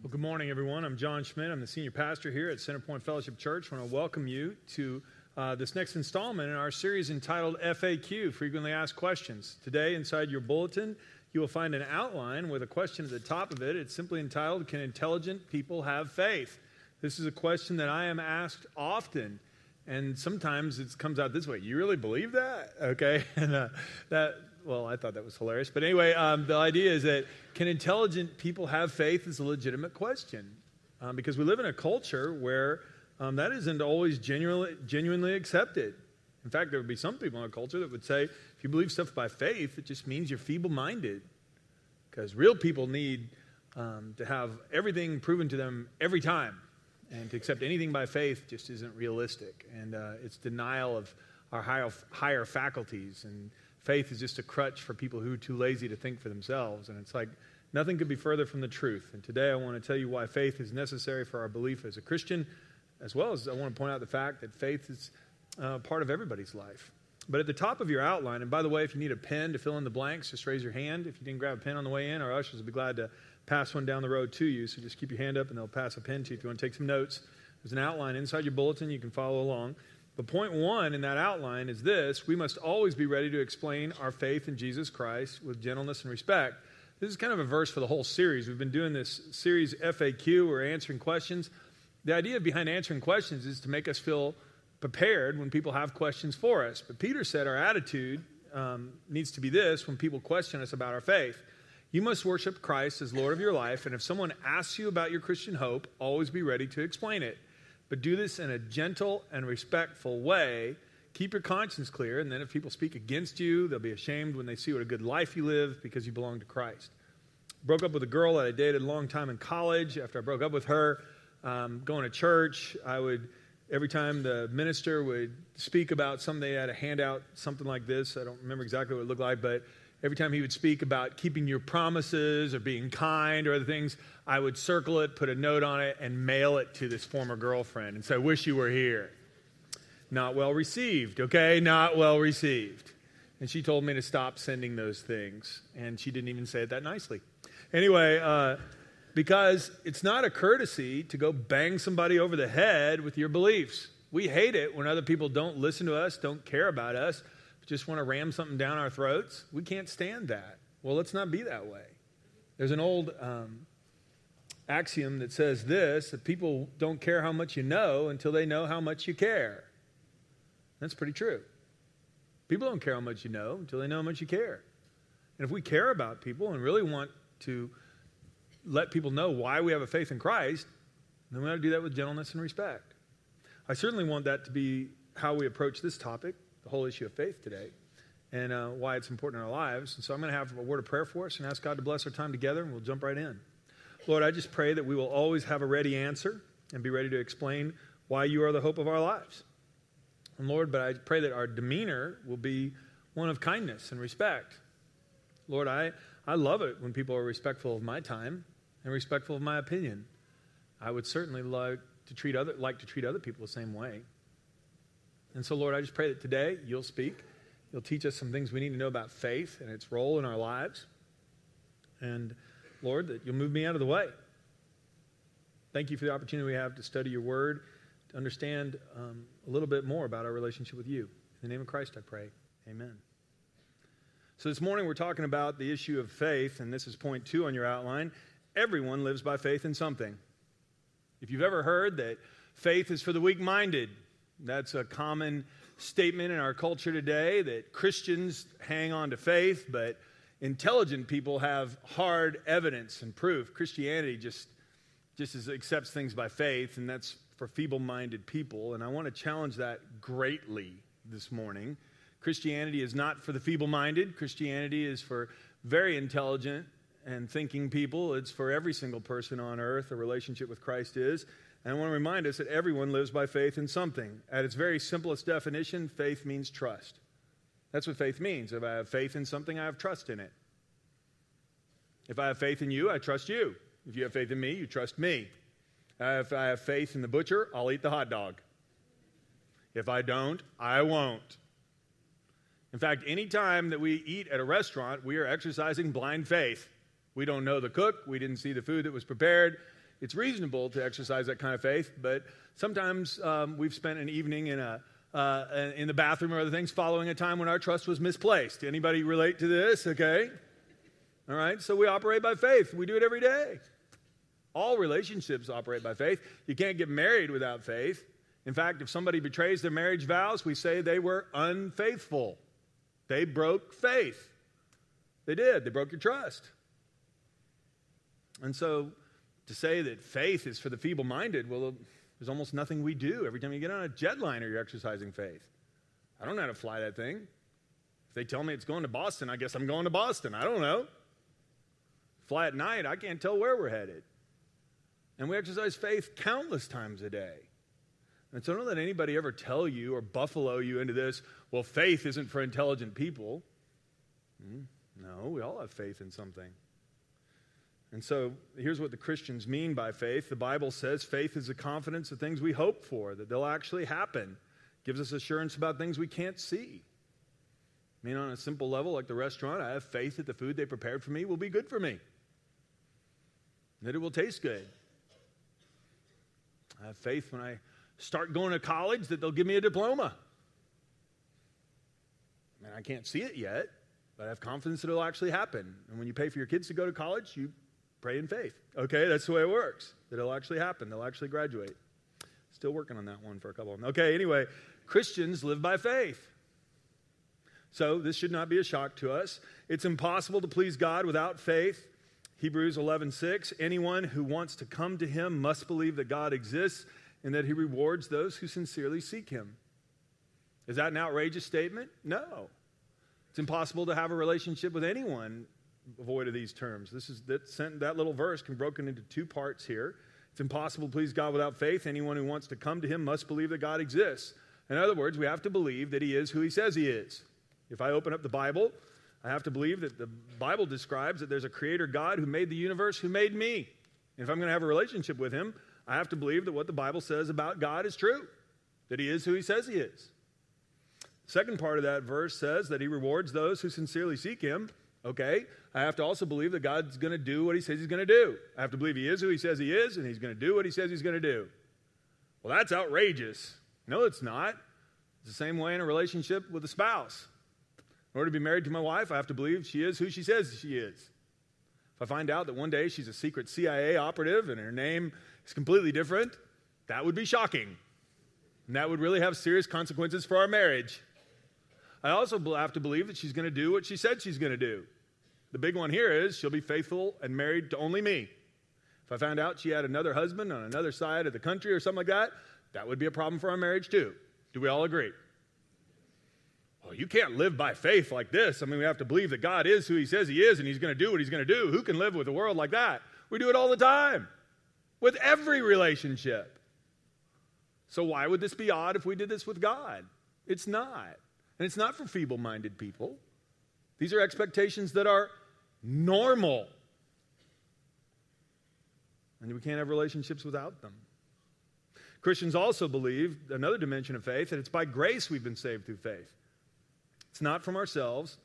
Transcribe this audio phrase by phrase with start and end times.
[0.00, 0.84] Well, good morning, everyone.
[0.84, 1.50] I'm John Schmidt.
[1.50, 3.72] I'm the senior pastor here at Centerpoint Fellowship Church.
[3.72, 5.02] I want to welcome you to
[5.36, 9.56] uh, this next installment in our series entitled FAQ Frequently Asked Questions.
[9.64, 10.94] Today, inside your bulletin,
[11.32, 13.74] you will find an outline with a question at the top of it.
[13.74, 16.60] It's simply entitled Can Intelligent People Have Faith?
[17.00, 19.40] This is a question that I am asked often.
[19.88, 21.58] And sometimes it comes out this way.
[21.58, 22.74] You really believe that?
[22.80, 23.24] Okay.
[23.36, 23.68] And uh,
[24.10, 24.36] that
[24.68, 25.70] well, I thought that was hilarious.
[25.70, 27.24] But anyway, um, the idea is that
[27.54, 30.54] can intelligent people have faith is a legitimate question
[31.00, 32.80] um, because we live in a culture where
[33.18, 35.94] um, that isn't always genuinely, genuinely accepted.
[36.44, 38.68] In fact, there would be some people in a culture that would say if you
[38.68, 41.22] believe stuff by faith, it just means you're feeble minded
[42.10, 43.30] because real people need
[43.74, 46.58] um, to have everything proven to them every time.
[47.10, 49.66] And to accept anything by faith just isn't realistic.
[49.74, 51.14] And uh, it's denial of
[51.52, 53.50] our higher, higher faculties and
[53.84, 56.88] faith is just a crutch for people who are too lazy to think for themselves.
[56.88, 57.28] And it's like
[57.72, 59.10] nothing could be further from the truth.
[59.12, 61.96] And today I want to tell you why faith is necessary for our belief as
[61.96, 62.46] a Christian,
[63.00, 65.10] as well as I want to point out the fact that faith is
[65.60, 66.90] uh, part of everybody's life.
[67.28, 69.16] But at the top of your outline, and by the way, if you need a
[69.16, 71.06] pen to fill in the blanks, just raise your hand.
[71.06, 72.96] If you didn't grab a pen on the way in, our ushers will be glad
[72.96, 73.10] to
[73.44, 74.66] pass one down the road to you.
[74.66, 76.48] So just keep your hand up and they'll pass a pen to you if you
[76.48, 77.20] want to take some notes.
[77.62, 78.90] There's an outline inside your bulletin.
[78.90, 79.76] You can follow along.
[80.18, 83.92] But point one in that outline is this we must always be ready to explain
[84.00, 86.56] our faith in Jesus Christ with gentleness and respect.
[86.98, 88.48] This is kind of a verse for the whole series.
[88.48, 91.50] We've been doing this series FAQ, we're answering questions.
[92.04, 94.34] The idea behind answering questions is to make us feel
[94.80, 96.82] prepared when people have questions for us.
[96.84, 100.94] But Peter said our attitude um, needs to be this when people question us about
[100.94, 101.38] our faith.
[101.92, 105.12] You must worship Christ as Lord of your life, and if someone asks you about
[105.12, 107.38] your Christian hope, always be ready to explain it
[107.88, 110.76] but do this in a gentle and respectful way.
[111.14, 114.46] Keep your conscience clear, and then if people speak against you, they'll be ashamed when
[114.46, 116.90] they see what a good life you live because you belong to Christ.
[117.64, 119.98] Broke up with a girl that I dated a long time in college.
[119.98, 121.02] After I broke up with her,
[121.42, 123.28] um, going to church, I would
[123.70, 128.16] every time the minister would speak about something, they had a handout, something like this.
[128.16, 129.62] I don't remember exactly what it looked like, but
[130.02, 133.96] every time he would speak about keeping your promises or being kind or other things,
[134.26, 137.36] I would circle it, put a note on it, and mail it to this former
[137.36, 139.10] girlfriend and say, I wish you were here.
[140.10, 141.60] Not well received, okay?
[141.60, 142.92] Not well received.
[143.40, 145.62] And she told me to stop sending those things.
[145.76, 147.20] And she didn't even say it that nicely.
[147.72, 148.56] Anyway, uh,
[149.14, 153.88] because it's not a courtesy to go bang somebody over the head with your beliefs.
[154.10, 157.22] We hate it when other people don't listen to us, don't care about us,
[157.68, 159.44] just want to ram something down our throats.
[159.52, 160.56] We can't stand that.
[160.82, 161.84] Well, let's not be that way.
[162.56, 163.66] There's an old um,
[164.70, 168.66] axiom that says this that people don't care how much you know until they know
[168.66, 169.64] how much you care.
[170.80, 171.42] That's pretty true.
[172.48, 174.62] People don't care how much you know until they know how much you care.
[175.36, 177.68] And if we care about people and really want to
[178.64, 180.66] let people know why we have a faith in Christ,
[181.30, 182.94] then we ought to do that with gentleness and respect.
[183.68, 187.12] I certainly want that to be how we approach this topic the whole issue of
[187.12, 187.70] faith today
[188.32, 189.94] and uh, why it's important in our lives.
[189.96, 191.76] And so I'm going to have a word of prayer for us and ask God
[191.76, 193.40] to bless our time together, and we'll jump right in.
[194.06, 196.42] Lord, I just pray that we will always have a ready answer
[196.72, 197.72] and be ready to explain
[198.08, 199.44] why you are the hope of our lives.
[200.38, 202.72] And Lord, but I pray that our demeanor will be
[203.14, 204.58] one of kindness and respect.
[205.48, 205.92] Lord, I,
[206.26, 208.44] I love it when people are respectful of my time
[208.84, 210.04] and respectful of my opinion.
[210.80, 214.02] I would certainly like to treat other, like to treat other people the same way.
[215.38, 217.18] And so, Lord, I just pray that today you'll speak.
[217.72, 220.24] You'll teach us some things we need to know about faith and its role in
[220.24, 220.86] our lives.
[222.00, 222.34] And,
[222.82, 224.06] Lord, that you'll move me out of the way.
[225.72, 227.60] Thank you for the opportunity we have to study your word,
[228.08, 231.02] to understand um, a little bit more about our relationship with you.
[231.40, 232.30] In the name of Christ, I pray.
[232.68, 232.94] Amen.
[234.38, 237.46] So, this morning we're talking about the issue of faith, and this is point two
[237.46, 238.10] on your outline.
[238.56, 240.18] Everyone lives by faith in something.
[241.22, 242.18] If you've ever heard that
[242.54, 243.90] faith is for the weak minded,
[244.40, 245.44] that's a common
[245.76, 249.98] statement in our culture today that Christians hang on to faith, but
[250.40, 253.54] intelligent people have hard evidence and proof.
[253.54, 254.48] Christianity just,
[255.16, 258.74] just is, accepts things by faith, and that's for feeble minded people.
[258.74, 260.74] And I want to challenge that greatly
[261.04, 261.76] this morning.
[262.20, 265.28] Christianity is not for the feeble minded, Christianity is for
[265.64, 266.66] very intelligent
[267.06, 268.14] and thinking people.
[268.14, 269.90] It's for every single person on earth.
[269.90, 271.26] A relationship with Christ is.
[271.64, 274.20] And I want to remind us that everyone lives by faith in something.
[274.30, 276.98] At its very simplest definition, faith means trust.
[277.72, 278.52] That's what faith means.
[278.52, 280.32] If I have faith in something, I have trust in it.
[282.08, 283.54] If I have faith in you, I trust you.
[283.86, 285.28] If you have faith in me, you trust me.
[286.00, 288.40] If I have faith in the butcher, I'll eat the hot dog.
[289.74, 291.36] If I don't, I won't.
[292.72, 296.68] In fact, any time that we eat at a restaurant, we are exercising blind faith.
[297.14, 299.58] We don't know the cook, we didn't see the food that was prepared,
[300.00, 302.24] it's reasonable to exercise that kind of faith, but
[302.56, 304.80] sometimes um, we've spent an evening in a
[305.14, 308.62] uh, in the bathroom or other things following a time when our trust was misplaced.
[308.62, 309.86] Anybody relate to this?
[309.86, 310.30] Okay.
[311.28, 311.60] All right.
[311.60, 312.74] So we operate by faith.
[312.74, 313.58] We do it every day.
[314.54, 316.20] All relationships operate by faith.
[316.46, 318.04] You can't get married without faith.
[318.46, 322.38] In fact, if somebody betrays their marriage vows, we say they were unfaithful.
[323.08, 324.30] They broke faith.
[325.26, 325.64] They did.
[325.64, 326.50] They broke your trust.
[328.42, 328.90] And so
[329.48, 331.74] to say that faith is for the feeble minded, well,
[332.18, 333.26] there's almost nothing we do.
[333.26, 335.42] Every time you get on a jetliner, you're exercising faith.
[336.20, 337.16] I don't know how to fly that thing.
[337.16, 340.34] If they tell me it's going to Boston, I guess I'm going to Boston.
[340.34, 340.86] I don't know.
[342.26, 344.02] Fly at night, I can't tell where we're headed.
[345.18, 347.34] And we exercise faith countless times a day.
[348.32, 352.04] And so don't let anybody ever tell you or buffalo you into this, well, faith
[352.04, 353.42] isn't for intelligent people.
[354.42, 354.60] Hmm?
[355.00, 356.50] No, we all have faith in something.
[357.92, 360.28] And so here's what the Christians mean by faith.
[360.28, 363.86] The Bible says faith is the confidence of things we hope for, that they'll actually
[363.86, 364.36] happen.
[364.84, 366.82] Gives us assurance about things we can't see.
[368.02, 370.56] I mean, on a simple level, like the restaurant, I have faith that the food
[370.56, 371.98] they prepared for me will be good for me,
[373.82, 374.66] that it will taste good.
[376.82, 377.58] I have faith when I
[377.98, 380.14] start going to college that they'll give me a diploma.
[382.60, 383.66] I mean, I can't see it yet,
[384.16, 385.74] but I have confidence that it'll actually happen.
[385.88, 387.52] And when you pay for your kids to go to college, you
[388.00, 388.54] pray in faith.
[388.76, 389.94] Okay, that's the way it works.
[390.12, 390.90] It'll actually happen.
[390.90, 391.76] They'll actually graduate.
[392.52, 393.90] Still working on that one for a couple of them.
[393.90, 394.46] Okay, anyway,
[394.86, 396.20] Christians live by faith.
[397.70, 399.40] So this should not be a shock to us.
[399.68, 401.86] It's impossible to please God without faith.
[402.38, 406.86] Hebrews 11:6 Anyone who wants to come to him must believe that God exists
[407.22, 409.56] and that he rewards those who sincerely seek him.
[410.66, 411.90] Is that an outrageous statement?
[412.04, 412.48] No.
[413.30, 415.46] It's impossible to have a relationship with anyone
[415.98, 416.90] void of these terms.
[416.90, 419.96] This is that, sent, that little verse can be broken into two parts here.
[420.30, 421.86] It's impossible to please God without faith.
[421.86, 424.34] Anyone who wants to come to him must believe that God exists.
[424.70, 427.22] In other words, we have to believe that he is who he says he is.
[427.70, 428.70] If I open up the Bible,
[429.24, 430.08] I have to believe that the
[430.38, 433.68] Bible describes that there's a creator God who made the universe, who made me.
[434.16, 435.54] And if I'm going to have a relationship with him,
[435.86, 438.26] I have to believe that what the Bible says about God is true,
[438.90, 440.10] that he is who he says he is.
[441.26, 444.70] Second part of that verse says that he rewards those who sincerely seek him.
[445.04, 445.44] Okay?
[445.78, 448.04] I have to also believe that God's going to do what he says he's going
[448.04, 448.36] to do.
[448.56, 450.40] I have to believe he is who he says he is, and he's going to
[450.40, 451.46] do what he says he's going to do.
[452.42, 453.54] Well, that's outrageous.
[453.86, 454.54] No, it's not.
[455.20, 457.28] It's the same way in a relationship with a spouse.
[458.14, 460.08] In order to be married to my wife, I have to believe she is who
[460.08, 461.10] she says she is.
[461.96, 465.12] If I find out that one day she's a secret CIA operative and her name
[465.46, 466.36] is completely different,
[466.86, 467.76] that would be shocking.
[468.66, 471.00] And that would really have serious consequences for our marriage.
[472.02, 474.52] I also have to believe that she's going to do what she said she's going
[474.52, 474.84] to do.
[475.52, 478.28] The big one here is she'll be faithful and married to only me.
[479.06, 481.80] If I found out she had another husband on another side of the country or
[481.80, 482.30] something like that,
[482.74, 484.12] that would be a problem for our marriage too.
[484.52, 485.12] Do we all agree?
[486.84, 488.62] Well, you can't live by faith like this.
[488.62, 490.68] I mean, we have to believe that God is who He says He is and
[490.68, 491.70] He's going to do what He's going to do.
[491.70, 493.02] Who can live with a world like that?
[493.30, 494.28] We do it all the time
[495.00, 496.58] with every relationship.
[497.88, 500.04] So, why would this be odd if we did this with God?
[500.46, 501.16] It's not.
[501.58, 503.16] And it's not for feeble minded people.
[503.98, 505.30] These are expectations that are
[505.82, 506.66] normal.
[509.40, 510.92] And we can't have relationships without them.
[512.20, 515.98] Christians also believe another dimension of faith that it's by grace we've been saved through
[515.98, 516.32] faith.
[517.30, 518.36] It's not from ourselves,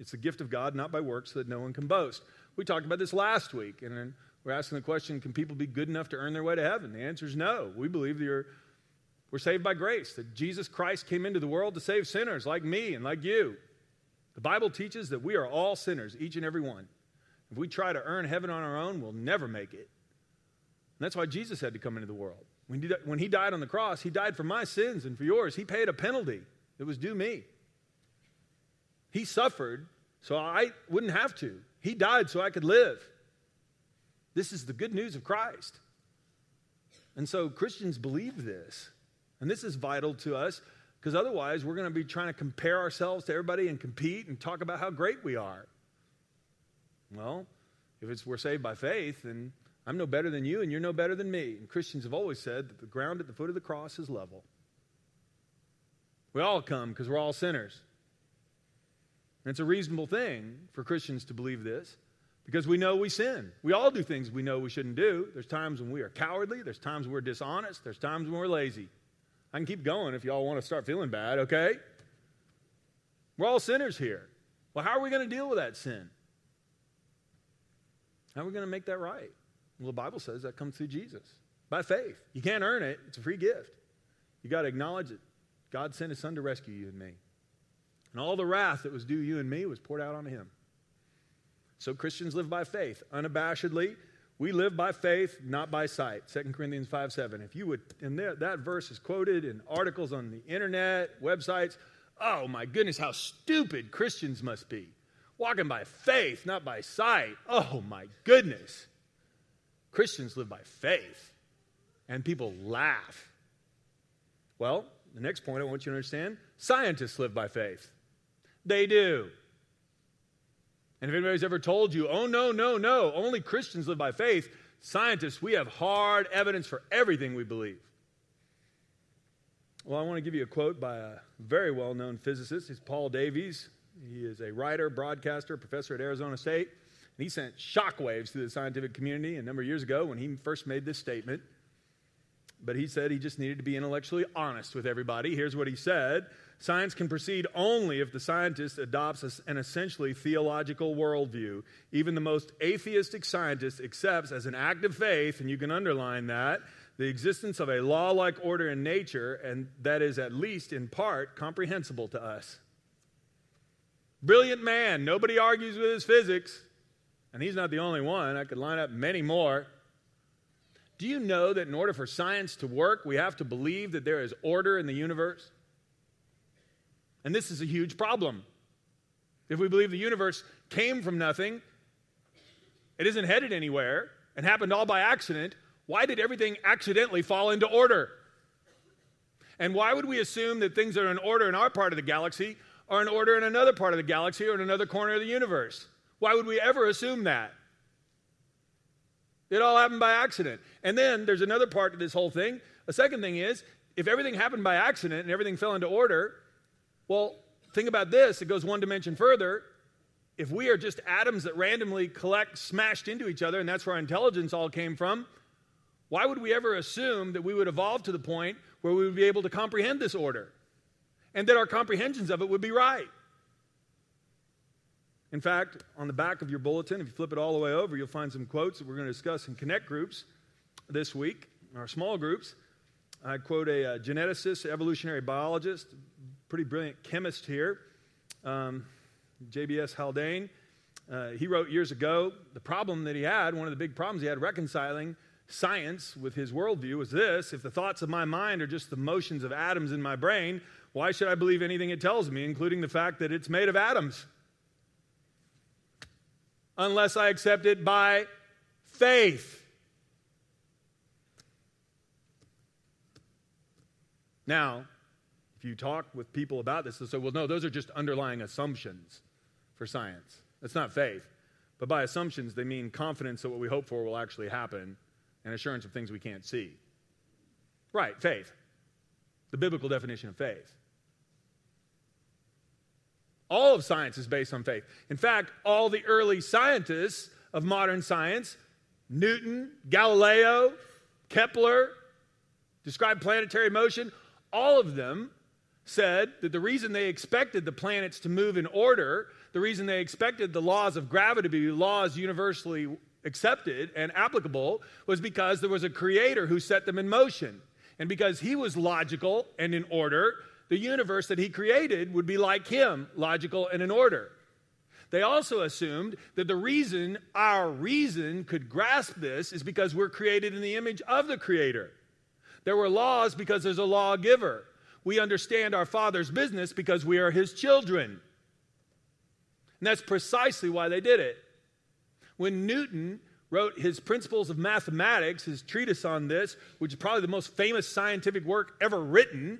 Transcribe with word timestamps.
it's 0.00 0.10
the 0.10 0.16
gift 0.16 0.40
of 0.40 0.50
God, 0.50 0.74
not 0.74 0.90
by 0.90 1.00
works, 1.00 1.32
so 1.32 1.38
that 1.38 1.48
no 1.48 1.60
one 1.60 1.72
can 1.72 1.86
boast. 1.86 2.22
We 2.56 2.64
talked 2.64 2.84
about 2.84 2.98
this 2.98 3.12
last 3.12 3.54
week, 3.54 3.82
and 3.82 4.12
we're 4.44 4.52
asking 4.52 4.76
the 4.76 4.82
question 4.82 5.20
can 5.20 5.32
people 5.32 5.54
be 5.54 5.66
good 5.66 5.88
enough 5.88 6.08
to 6.10 6.16
earn 6.16 6.32
their 6.32 6.42
way 6.42 6.56
to 6.56 6.62
heaven? 6.62 6.92
The 6.92 7.02
answer 7.02 7.26
is 7.26 7.36
no. 7.36 7.70
We 7.76 7.86
believe 7.86 8.18
that 8.18 8.44
we're 9.30 9.38
saved 9.38 9.62
by 9.62 9.74
grace, 9.74 10.14
that 10.14 10.34
Jesus 10.34 10.66
Christ 10.66 11.06
came 11.06 11.24
into 11.24 11.40
the 11.40 11.46
world 11.46 11.74
to 11.74 11.80
save 11.80 12.08
sinners 12.08 12.44
like 12.44 12.64
me 12.64 12.94
and 12.94 13.04
like 13.04 13.22
you. 13.22 13.56
The 14.34 14.40
Bible 14.40 14.70
teaches 14.70 15.10
that 15.10 15.22
we 15.22 15.34
are 15.34 15.46
all 15.46 15.76
sinners, 15.76 16.16
each 16.18 16.36
and 16.36 16.44
every 16.44 16.60
one. 16.60 16.88
If 17.50 17.58
we 17.58 17.68
try 17.68 17.92
to 17.92 18.02
earn 18.02 18.24
heaven 18.24 18.50
on 18.50 18.62
our 18.62 18.78
own, 18.78 19.00
we'll 19.00 19.12
never 19.12 19.46
make 19.46 19.74
it. 19.74 19.88
And 20.98 21.04
that's 21.04 21.16
why 21.16 21.26
Jesus 21.26 21.60
had 21.60 21.74
to 21.74 21.78
come 21.78 21.96
into 21.96 22.06
the 22.06 22.14
world. 22.14 22.44
When 22.66 22.80
he, 22.80 22.90
when 23.04 23.18
he 23.18 23.28
died 23.28 23.52
on 23.52 23.60
the 23.60 23.66
cross, 23.66 24.00
he 24.00 24.08
died 24.08 24.36
for 24.36 24.44
my 24.44 24.64
sins 24.64 25.04
and 25.04 25.18
for 25.18 25.24
yours. 25.24 25.54
He 25.54 25.64
paid 25.64 25.88
a 25.88 25.92
penalty 25.92 26.40
that 26.78 26.86
was 26.86 26.96
due 26.96 27.14
me. 27.14 27.42
He 29.10 29.24
suffered 29.26 29.86
so 30.22 30.36
I 30.36 30.70
wouldn't 30.88 31.12
have 31.12 31.34
to. 31.36 31.60
He 31.80 31.94
died 31.94 32.30
so 32.30 32.40
I 32.40 32.50
could 32.50 32.64
live. 32.64 33.04
This 34.34 34.52
is 34.52 34.64
the 34.64 34.72
good 34.72 34.94
news 34.94 35.14
of 35.16 35.24
Christ. 35.24 35.80
And 37.16 37.28
so 37.28 37.48
Christians 37.48 37.98
believe 37.98 38.44
this. 38.44 38.90
And 39.40 39.50
this 39.50 39.64
is 39.64 39.74
vital 39.74 40.14
to 40.14 40.36
us 40.36 40.62
because 41.02 41.16
otherwise, 41.16 41.64
we're 41.64 41.74
going 41.74 41.88
to 41.88 41.92
be 41.92 42.04
trying 42.04 42.28
to 42.28 42.32
compare 42.32 42.78
ourselves 42.78 43.24
to 43.24 43.32
everybody 43.32 43.66
and 43.66 43.80
compete 43.80 44.28
and 44.28 44.38
talk 44.38 44.62
about 44.62 44.78
how 44.78 44.88
great 44.88 45.24
we 45.24 45.34
are. 45.34 45.66
Well, 47.12 47.44
if 48.00 48.08
it's 48.08 48.24
we're 48.24 48.36
saved 48.36 48.62
by 48.62 48.76
faith, 48.76 49.24
then 49.24 49.52
I'm 49.84 49.96
no 49.96 50.06
better 50.06 50.30
than 50.30 50.44
you 50.44 50.62
and 50.62 50.70
you're 50.70 50.80
no 50.80 50.92
better 50.92 51.16
than 51.16 51.28
me. 51.28 51.56
And 51.58 51.68
Christians 51.68 52.04
have 52.04 52.14
always 52.14 52.38
said 52.38 52.68
that 52.68 52.78
the 52.78 52.86
ground 52.86 53.20
at 53.20 53.26
the 53.26 53.32
foot 53.32 53.48
of 53.48 53.56
the 53.56 53.60
cross 53.60 53.98
is 53.98 54.08
level. 54.08 54.44
We 56.34 56.40
all 56.40 56.62
come 56.62 56.90
because 56.90 57.08
we're 57.08 57.18
all 57.18 57.32
sinners. 57.32 57.80
And 59.44 59.50
it's 59.50 59.60
a 59.60 59.64
reasonable 59.64 60.06
thing 60.06 60.54
for 60.72 60.84
Christians 60.84 61.24
to 61.24 61.34
believe 61.34 61.64
this 61.64 61.96
because 62.46 62.68
we 62.68 62.76
know 62.76 62.94
we 62.94 63.08
sin. 63.08 63.50
We 63.64 63.72
all 63.72 63.90
do 63.90 64.04
things 64.04 64.30
we 64.30 64.44
know 64.44 64.60
we 64.60 64.70
shouldn't 64.70 64.94
do. 64.94 65.26
There's 65.34 65.46
times 65.46 65.80
when 65.80 65.90
we 65.90 66.02
are 66.02 66.10
cowardly, 66.10 66.62
there's 66.62 66.78
times 66.78 67.06
when 67.06 67.12
we're 67.12 67.22
dishonest, 67.22 67.82
there's 67.82 67.98
times 67.98 68.30
when 68.30 68.38
we're 68.38 68.46
lazy. 68.46 68.88
I 69.52 69.58
can 69.58 69.66
keep 69.66 69.82
going 69.82 70.14
if 70.14 70.24
y'all 70.24 70.46
want 70.46 70.60
to 70.60 70.66
start 70.66 70.86
feeling 70.86 71.10
bad, 71.10 71.40
okay? 71.40 71.74
We're 73.36 73.46
all 73.46 73.60
sinners 73.60 73.98
here. 73.98 74.28
Well, 74.74 74.84
how 74.84 74.98
are 74.98 75.00
we 75.00 75.10
going 75.10 75.28
to 75.28 75.34
deal 75.34 75.48
with 75.48 75.58
that 75.58 75.76
sin? 75.76 76.08
How 78.34 78.42
are 78.42 78.44
we 78.44 78.52
going 78.52 78.64
to 78.64 78.70
make 78.70 78.86
that 78.86 78.98
right? 78.98 79.30
Well, 79.78 79.86
the 79.86 79.92
Bible 79.92 80.20
says 80.20 80.42
that 80.42 80.56
comes 80.56 80.76
through 80.76 80.86
Jesus 80.86 81.34
by 81.68 81.82
faith. 81.82 82.16
You 82.32 82.40
can't 82.40 82.62
earn 82.62 82.82
it, 82.82 82.98
it's 83.08 83.18
a 83.18 83.22
free 83.22 83.36
gift. 83.36 83.70
You 84.42 84.50
got 84.50 84.62
to 84.62 84.68
acknowledge 84.68 85.10
it. 85.10 85.20
God 85.70 85.94
sent 85.94 86.10
his 86.10 86.18
son 86.18 86.34
to 86.34 86.42
rescue 86.42 86.74
you 86.74 86.88
and 86.88 86.98
me. 86.98 87.12
And 88.12 88.20
all 88.20 88.36
the 88.36 88.46
wrath 88.46 88.82
that 88.82 88.92
was 88.92 89.04
due 89.04 89.18
you 89.18 89.38
and 89.38 89.48
me 89.48 89.64
was 89.66 89.78
poured 89.78 90.00
out 90.00 90.14
on 90.14 90.26
him. 90.26 90.50
So 91.78 91.94
Christians 91.94 92.34
live 92.34 92.48
by 92.48 92.64
faith, 92.64 93.02
unabashedly. 93.12 93.96
We 94.42 94.50
live 94.50 94.76
by 94.76 94.90
faith, 94.90 95.38
not 95.44 95.70
by 95.70 95.86
sight. 95.86 96.24
2 96.26 96.52
Corinthians 96.52 96.88
5 96.88 97.12
7. 97.12 97.40
If 97.42 97.54
you 97.54 97.68
would, 97.68 97.80
and 98.00 98.18
there, 98.18 98.34
that 98.34 98.58
verse 98.58 98.90
is 98.90 98.98
quoted 98.98 99.44
in 99.44 99.62
articles 99.68 100.12
on 100.12 100.32
the 100.32 100.42
internet, 100.52 101.10
websites. 101.22 101.76
Oh 102.20 102.48
my 102.48 102.66
goodness, 102.66 102.98
how 102.98 103.12
stupid 103.12 103.92
Christians 103.92 104.42
must 104.42 104.68
be. 104.68 104.88
Walking 105.38 105.68
by 105.68 105.84
faith, 105.84 106.44
not 106.44 106.64
by 106.64 106.80
sight. 106.80 107.36
Oh 107.48 107.84
my 107.88 108.06
goodness. 108.24 108.88
Christians 109.92 110.36
live 110.36 110.48
by 110.48 110.62
faith. 110.64 111.32
And 112.08 112.24
people 112.24 112.52
laugh. 112.64 113.28
Well, 114.58 114.86
the 115.14 115.20
next 115.20 115.46
point 115.46 115.62
I 115.62 115.66
want 115.66 115.86
you 115.86 115.92
to 115.92 115.96
understand 115.96 116.36
scientists 116.58 117.16
live 117.20 117.32
by 117.32 117.46
faith. 117.46 117.92
They 118.66 118.88
do. 118.88 119.30
And 121.02 121.10
if 121.10 121.16
anybody's 121.16 121.42
ever 121.42 121.58
told 121.58 121.92
you, 121.92 122.08
oh, 122.08 122.26
no, 122.26 122.52
no, 122.52 122.78
no, 122.78 123.12
only 123.12 123.40
Christians 123.40 123.88
live 123.88 123.98
by 123.98 124.12
faith, 124.12 124.48
scientists, 124.80 125.42
we 125.42 125.54
have 125.54 125.66
hard 125.66 126.28
evidence 126.32 126.68
for 126.68 126.82
everything 126.92 127.34
we 127.34 127.42
believe. 127.42 127.80
Well, 129.84 129.98
I 129.98 130.04
want 130.04 130.18
to 130.18 130.20
give 130.20 130.36
you 130.36 130.44
a 130.44 130.46
quote 130.46 130.78
by 130.78 130.98
a 130.98 131.14
very 131.40 131.72
well 131.72 131.92
known 131.92 132.18
physicist. 132.18 132.68
He's 132.68 132.78
Paul 132.78 133.08
Davies. 133.08 133.68
He 134.08 134.24
is 134.24 134.40
a 134.40 134.52
writer, 134.52 134.88
broadcaster, 134.88 135.56
professor 135.56 135.96
at 135.96 136.00
Arizona 136.00 136.36
State. 136.36 136.68
And 136.68 137.24
he 137.24 137.28
sent 137.28 137.56
shockwaves 137.58 138.30
through 138.30 138.44
the 138.44 138.50
scientific 138.50 138.94
community 138.94 139.36
a 139.36 139.42
number 139.42 139.60
of 139.60 139.66
years 139.66 139.82
ago 139.82 140.04
when 140.04 140.18
he 140.18 140.36
first 140.44 140.68
made 140.68 140.84
this 140.84 140.98
statement. 140.98 141.42
But 142.64 142.76
he 142.76 142.86
said 142.86 143.10
he 143.10 143.18
just 143.18 143.40
needed 143.40 143.58
to 143.58 143.64
be 143.64 143.76
intellectually 143.76 144.24
honest 144.36 144.76
with 144.76 144.86
everybody. 144.86 145.34
Here's 145.34 145.56
what 145.56 145.66
he 145.66 145.74
said 145.74 146.26
Science 146.62 146.94
can 146.94 147.08
proceed 147.08 147.44
only 147.56 147.98
if 147.98 148.12
the 148.12 148.20
scientist 148.20 148.78
adopts 148.78 149.40
an 149.48 149.56
essentially 149.56 150.14
theological 150.14 150.94
worldview. 150.94 151.60
Even 151.90 152.14
the 152.14 152.20
most 152.20 152.52
atheistic 152.62 153.24
scientist 153.24 153.80
accepts 153.80 154.30
as 154.30 154.46
an 154.46 154.54
act 154.54 154.84
of 154.84 154.94
faith, 154.94 155.40
and 155.40 155.50
you 155.50 155.58
can 155.58 155.72
underline 155.72 156.28
that, 156.28 156.60
the 156.98 157.08
existence 157.08 157.58
of 157.58 157.68
a 157.68 157.80
law 157.80 158.12
like 158.12 158.36
order 158.44 158.70
in 158.70 158.84
nature, 158.84 159.34
and 159.34 159.66
that 159.80 160.02
is 160.02 160.20
at 160.20 160.32
least 160.32 160.72
in 160.72 160.86
part 160.86 161.34
comprehensible 161.34 162.06
to 162.06 162.22
us. 162.22 162.60
Brilliant 164.22 164.62
man. 164.62 165.04
Nobody 165.04 165.40
argues 165.40 165.76
with 165.76 165.90
his 165.90 166.04
physics. 166.04 166.62
And 167.32 167.42
he's 167.42 167.56
not 167.56 167.72
the 167.72 167.80
only 167.80 168.02
one. 168.02 168.36
I 168.36 168.44
could 168.44 168.58
line 168.58 168.78
up 168.78 168.90
many 168.90 169.20
more. 169.20 169.66
Do 170.98 171.08
you 171.08 171.18
know 171.18 171.52
that 171.52 171.66
in 171.66 171.74
order 171.74 171.92
for 171.92 172.06
science 172.06 172.54
to 172.56 172.68
work, 172.68 173.04
we 173.04 173.16
have 173.16 173.34
to 173.38 173.44
believe 173.44 173.90
that 173.92 174.04
there 174.04 174.22
is 174.22 174.32
order 174.42 174.78
in 174.78 174.86
the 174.86 174.92
universe? 174.92 175.50
And 177.24 177.34
this 177.34 177.50
is 177.50 177.60
a 177.60 177.66
huge 177.66 177.96
problem. 177.96 178.44
If 179.48 179.58
we 179.58 179.68
believe 179.68 179.90
the 179.90 179.98
universe 179.98 180.42
came 180.70 181.02
from 181.02 181.18
nothing, 181.18 181.60
it 182.98 183.06
isn't 183.06 183.24
headed 183.24 183.52
anywhere, 183.52 184.10
and 184.36 184.46
happened 184.46 184.72
all 184.72 184.86
by 184.86 185.00
accident, 185.00 185.54
why 185.86 186.06
did 186.06 186.18
everything 186.18 186.56
accidentally 186.64 187.22
fall 187.22 187.50
into 187.50 187.66
order? 187.66 188.10
And 189.58 189.74
why 189.74 189.92
would 189.92 190.06
we 190.06 190.20
assume 190.20 190.60
that 190.60 190.74
things 190.74 190.94
that 190.94 191.04
are 191.04 191.10
in 191.10 191.18
order 191.18 191.48
in 191.48 191.54
our 191.54 191.70
part 191.70 191.92
of 191.92 191.96
the 191.96 192.02
galaxy 192.02 192.56
are 192.88 193.02
in 193.02 193.08
order 193.08 193.36
in 193.36 193.44
another 193.44 193.72
part 193.72 193.92
of 193.92 193.96
the 193.96 194.02
galaxy 194.02 194.46
or 194.46 194.54
in 194.54 194.60
another 194.60 194.86
corner 194.86 195.14
of 195.14 195.20
the 195.20 195.26
universe? 195.26 195.86
Why 196.18 196.34
would 196.34 196.46
we 196.46 196.60
ever 196.60 196.86
assume 196.86 197.24
that? 197.24 197.52
It 199.50 199.60
all 199.60 199.76
happened 199.76 200.00
by 200.00 200.12
accident. 200.12 200.60
And 200.82 200.96
then 200.96 201.26
there's 201.26 201.42
another 201.42 201.66
part 201.66 201.92
to 201.92 201.98
this 201.98 202.12
whole 202.12 202.30
thing. 202.30 202.60
A 202.86 202.92
second 202.92 203.20
thing 203.20 203.36
is, 203.36 203.62
if 203.96 204.08
everything 204.08 204.34
happened 204.34 204.64
by 204.64 204.76
accident 204.76 205.22
and 205.22 205.30
everything 205.30 205.56
fell 205.56 205.74
into 205.74 205.86
order, 205.86 206.34
well, 207.08 207.36
think 207.74 207.88
about 207.88 208.10
this. 208.10 208.42
It 208.42 208.46
goes 208.46 208.64
one 208.64 208.80
dimension 208.80 209.16
further. 209.16 209.62
If 210.38 210.50
we 210.50 210.68
are 210.68 210.76
just 210.76 211.00
atoms 211.06 211.44
that 211.44 211.56
randomly 211.56 212.08
collect, 212.08 212.58
smashed 212.58 213.08
into 213.08 213.28
each 213.28 213.42
other, 213.42 213.60
and 213.60 213.68
that's 213.68 213.84
where 213.84 213.94
our 213.94 213.98
intelligence 213.98 214.52
all 214.52 214.68
came 214.68 214.96
from, 214.96 215.26
why 216.08 216.26
would 216.26 216.40
we 216.40 216.52
ever 216.52 216.74
assume 216.74 217.32
that 217.32 217.42
we 217.42 217.54
would 217.54 217.68
evolve 217.68 218.02
to 218.04 218.12
the 218.12 218.18
point 218.18 218.56
where 218.80 218.92
we 218.94 219.04
would 219.04 219.14
be 219.14 219.24
able 219.24 219.42
to 219.42 219.50
comprehend 219.50 220.00
this 220.00 220.14
order 220.14 220.52
and 221.34 221.46
that 221.48 221.56
our 221.56 221.66
comprehensions 221.66 222.30
of 222.30 222.42
it 222.42 222.48
would 222.48 222.60
be 222.60 222.70
right? 222.70 223.08
In 225.32 225.40
fact, 225.40 225.84
on 225.96 226.06
the 226.06 226.12
back 226.12 226.42
of 226.42 226.50
your 226.50 226.58
bulletin, 226.58 227.00
if 227.00 227.06
you 227.06 227.12
flip 227.12 227.32
it 227.32 227.38
all 227.38 227.54
the 227.54 227.58
way 227.58 227.72
over, 227.72 227.96
you'll 227.96 228.06
find 228.06 228.30
some 228.30 228.44
quotes 228.44 228.78
that 228.78 228.86
we're 228.86 228.96
going 228.96 229.06
to 229.06 229.12
discuss 229.12 229.48
in 229.48 229.54
Connect 229.54 229.86
groups 229.86 230.24
this 230.90 231.14
week, 231.14 231.48
our 231.74 231.88
small 231.88 232.18
groups. 232.18 232.54
I 233.24 233.38
quote 233.38 233.68
a, 233.68 233.94
a 233.94 233.98
geneticist, 233.98 234.70
evolutionary 234.70 235.22
biologist, 235.22 235.86
pretty 236.52 236.64
brilliant 236.64 237.02
chemist 237.02 237.46
here, 237.46 237.78
um, 238.44 238.84
JBS 239.50 239.94
Haldane. 239.94 240.50
Uh, 241.10 241.28
he 241.30 241.46
wrote 241.46 241.70
years 241.70 241.92
ago 241.92 242.30
the 242.52 242.60
problem 242.60 243.04
that 243.04 243.16
he 243.16 243.22
had, 243.22 243.54
one 243.54 243.66
of 243.66 243.70
the 243.70 243.76
big 243.76 243.96
problems 243.96 244.20
he 244.20 244.28
had 244.28 244.38
reconciling 244.38 245.16
science 245.48 246.14
with 246.14 246.34
his 246.34 246.52
worldview 246.52 246.98
was 246.98 247.10
this 247.10 247.54
if 247.54 247.62
the 247.62 247.70
thoughts 247.70 248.02
of 248.02 248.10
my 248.10 248.26
mind 248.26 248.60
are 248.60 248.66
just 248.66 248.90
the 248.90 248.96
motions 248.96 249.44
of 249.44 249.50
atoms 249.50 249.92
in 249.92 250.02
my 250.02 250.14
brain, 250.14 250.60
why 250.92 251.10
should 251.10 251.28
I 251.28 251.36
believe 251.36 251.62
anything 251.62 251.88
it 251.88 252.02
tells 252.02 252.30
me, 252.30 252.44
including 252.44 252.82
the 252.82 252.88
fact 252.88 253.18
that 253.20 253.32
it's 253.32 253.48
made 253.48 253.70
of 253.70 253.74
atoms? 253.74 254.26
unless 256.76 257.16
I 257.16 257.30
accept 257.30 257.64
it 257.64 257.82
by 257.82 258.26
faith. 258.88 259.64
Now, 264.46 264.84
if 265.62 265.68
you 265.68 265.76
talk 265.76 266.06
with 266.12 266.32
people 266.32 266.58
about 266.58 266.82
this, 266.82 266.98
they'll 266.98 267.06
say, 267.06 267.18
well, 267.18 267.30
no, 267.30 267.46
those 267.46 267.64
are 267.64 267.70
just 267.70 267.88
underlying 267.90 268.40
assumptions 268.42 269.20
for 269.76 269.86
science. 269.86 270.42
That's 270.60 270.74
not 270.74 270.90
faith. 270.90 271.22
But 271.78 271.88
by 271.88 272.02
assumptions, 272.02 272.52
they 272.52 272.64
mean 272.64 272.90
confidence 272.90 273.42
that 273.42 273.50
what 273.50 273.60
we 273.60 273.68
hope 273.68 273.86
for 273.86 274.02
will 274.02 274.16
actually 274.16 274.48
happen 274.48 274.96
and 275.44 275.54
assurance 275.54 275.84
of 275.84 275.92
things 275.92 276.10
we 276.10 276.18
can't 276.18 276.44
see. 276.44 276.72
Right, 277.92 278.20
faith. 278.20 278.50
The 279.52 279.56
biblical 279.56 279.88
definition 279.88 280.28
of 280.30 280.36
faith. 280.36 280.74
All 283.48 283.76
of 283.76 283.84
science 283.84 284.18
is 284.18 284.26
based 284.26 284.52
on 284.52 284.64
faith. 284.64 284.82
In 285.10 285.16
fact, 285.16 285.52
all 285.64 285.88
the 285.88 286.04
early 286.06 286.40
scientists 286.40 287.30
of 287.52 287.62
modern 287.62 288.02
science, 288.02 288.56
Newton, 289.08 289.70
Galileo, 289.88 290.72
Kepler, 291.28 291.90
described 292.82 293.22
planetary 293.22 293.70
motion, 293.70 294.10
all 294.52 294.80
of 294.80 294.96
them 294.96 295.30
said 295.84 296.32
that 296.40 296.52
the 296.52 296.60
reason 296.60 296.92
they 296.92 297.08
expected 297.08 297.64
the 297.64 297.72
planets 297.72 298.20
to 298.20 298.28
move 298.28 298.56
in 298.56 298.66
order, 298.66 299.28
the 299.52 299.60
reason 299.60 299.86
they 299.86 300.00
expected 300.00 300.52
the 300.52 300.62
laws 300.62 300.96
of 300.96 301.08
gravity 301.08 301.48
to 301.48 301.50
be 301.50 301.70
laws 301.70 302.16
universally 302.16 302.96
accepted 303.24 303.90
and 303.96 304.12
applicable, 304.14 304.82
was 305.06 305.20
because 305.20 305.60
there 305.60 305.70
was 305.70 305.84
a 305.84 305.90
creator 305.90 306.46
who 306.46 306.60
set 306.60 306.86
them 306.86 306.98
in 306.98 307.08
motion. 307.08 307.60
And 307.98 308.08
because 308.08 308.40
he 308.40 308.56
was 308.56 308.76
logical 308.76 309.46
and 309.58 309.74
in 309.74 309.84
order, 309.90 310.36
the 310.68 310.78
universe 310.78 311.28
that 311.28 311.38
he 311.38 311.48
created 311.48 312.14
would 312.14 312.26
be 312.26 312.38
like 312.38 312.66
him, 312.66 313.08
logical 313.14 313.68
and 313.68 313.82
in 313.82 313.90
order. 313.90 314.32
They 315.10 315.22
also 315.22 315.60
assumed 315.60 316.16
that 316.36 316.48
the 316.48 316.56
reason 316.56 317.18
our 317.34 317.70
reason 317.70 318.44
could 318.44 318.70
grasp 318.70 319.12
this 319.18 319.52
is 319.52 319.62
because 319.62 319.94
we're 319.94 320.08
created 320.08 320.54
in 320.54 320.62
the 320.62 320.74
image 320.74 321.02
of 321.02 321.28
the 321.28 321.36
Creator. 321.36 321.90
There 322.64 322.76
were 322.76 322.88
laws 322.88 323.34
because 323.34 323.62
there's 323.62 323.78
a 323.78 323.84
lawgiver. 323.84 324.64
We 325.04 325.18
understand 325.18 325.74
our 325.74 325.86
Father's 325.86 326.30
business 326.30 326.72
because 326.72 327.04
we 327.04 327.18
are 327.18 327.30
His 327.30 327.52
children. 327.52 328.20
And 329.80 329.86
that's 329.86 330.02
precisely 330.02 330.70
why 330.70 330.88
they 330.88 331.00
did 331.00 331.18
it. 331.18 331.36
When 332.36 332.66
Newton 332.66 333.20
wrote 333.52 333.78
his 333.78 334.00
Principles 334.00 334.48
of 334.48 334.56
Mathematics, 334.56 335.44
his 335.44 335.60
treatise 335.62 336.04
on 336.04 336.26
this, 336.26 336.56
which 336.78 336.92
is 336.92 336.98
probably 336.98 337.20
the 337.20 337.28
most 337.28 337.54
famous 337.54 337.86
scientific 337.86 338.44
work 338.44 338.72
ever 338.80 338.98
written, 338.98 339.58